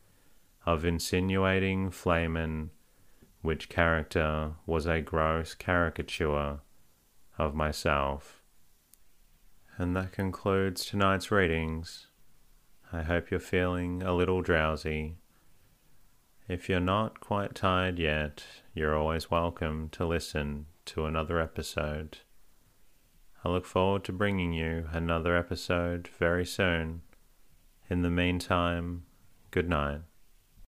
of 0.65 0.83
insinuating 0.83 1.91
Flamen, 1.91 2.71
which 3.41 3.69
character 3.69 4.53
was 4.65 4.87
a 4.87 4.99
gross 5.01 5.53
caricature 5.53 6.59
of 7.37 7.53
myself. 7.53 8.41
And 9.77 9.95
that 9.95 10.11
concludes 10.11 10.83
tonight's 10.83 11.29
readings. 11.31 12.07
I 12.91 13.03
hope 13.03 13.29
you're 13.29 13.39
feeling 13.39 14.01
a 14.01 14.15
little 14.15 14.41
drowsy. 14.41 15.17
If 16.47 16.67
you're 16.67 16.79
not 16.79 17.19
quite 17.19 17.53
tired 17.53 17.99
yet, 17.99 18.43
you're 18.73 18.97
always 18.97 19.29
welcome 19.29 19.89
to 19.89 20.05
listen 20.05 20.65
to 20.85 21.05
another 21.05 21.39
episode. 21.39 22.19
I 23.47 23.49
look 23.49 23.65
forward 23.65 24.03
to 24.03 24.11
bringing 24.11 24.51
you 24.51 24.89
another 24.91 25.37
episode 25.37 26.09
very 26.19 26.45
soon. 26.45 27.01
In 27.89 28.01
the 28.01 28.09
meantime, 28.09 29.05
good 29.51 29.69
night. 29.69 30.01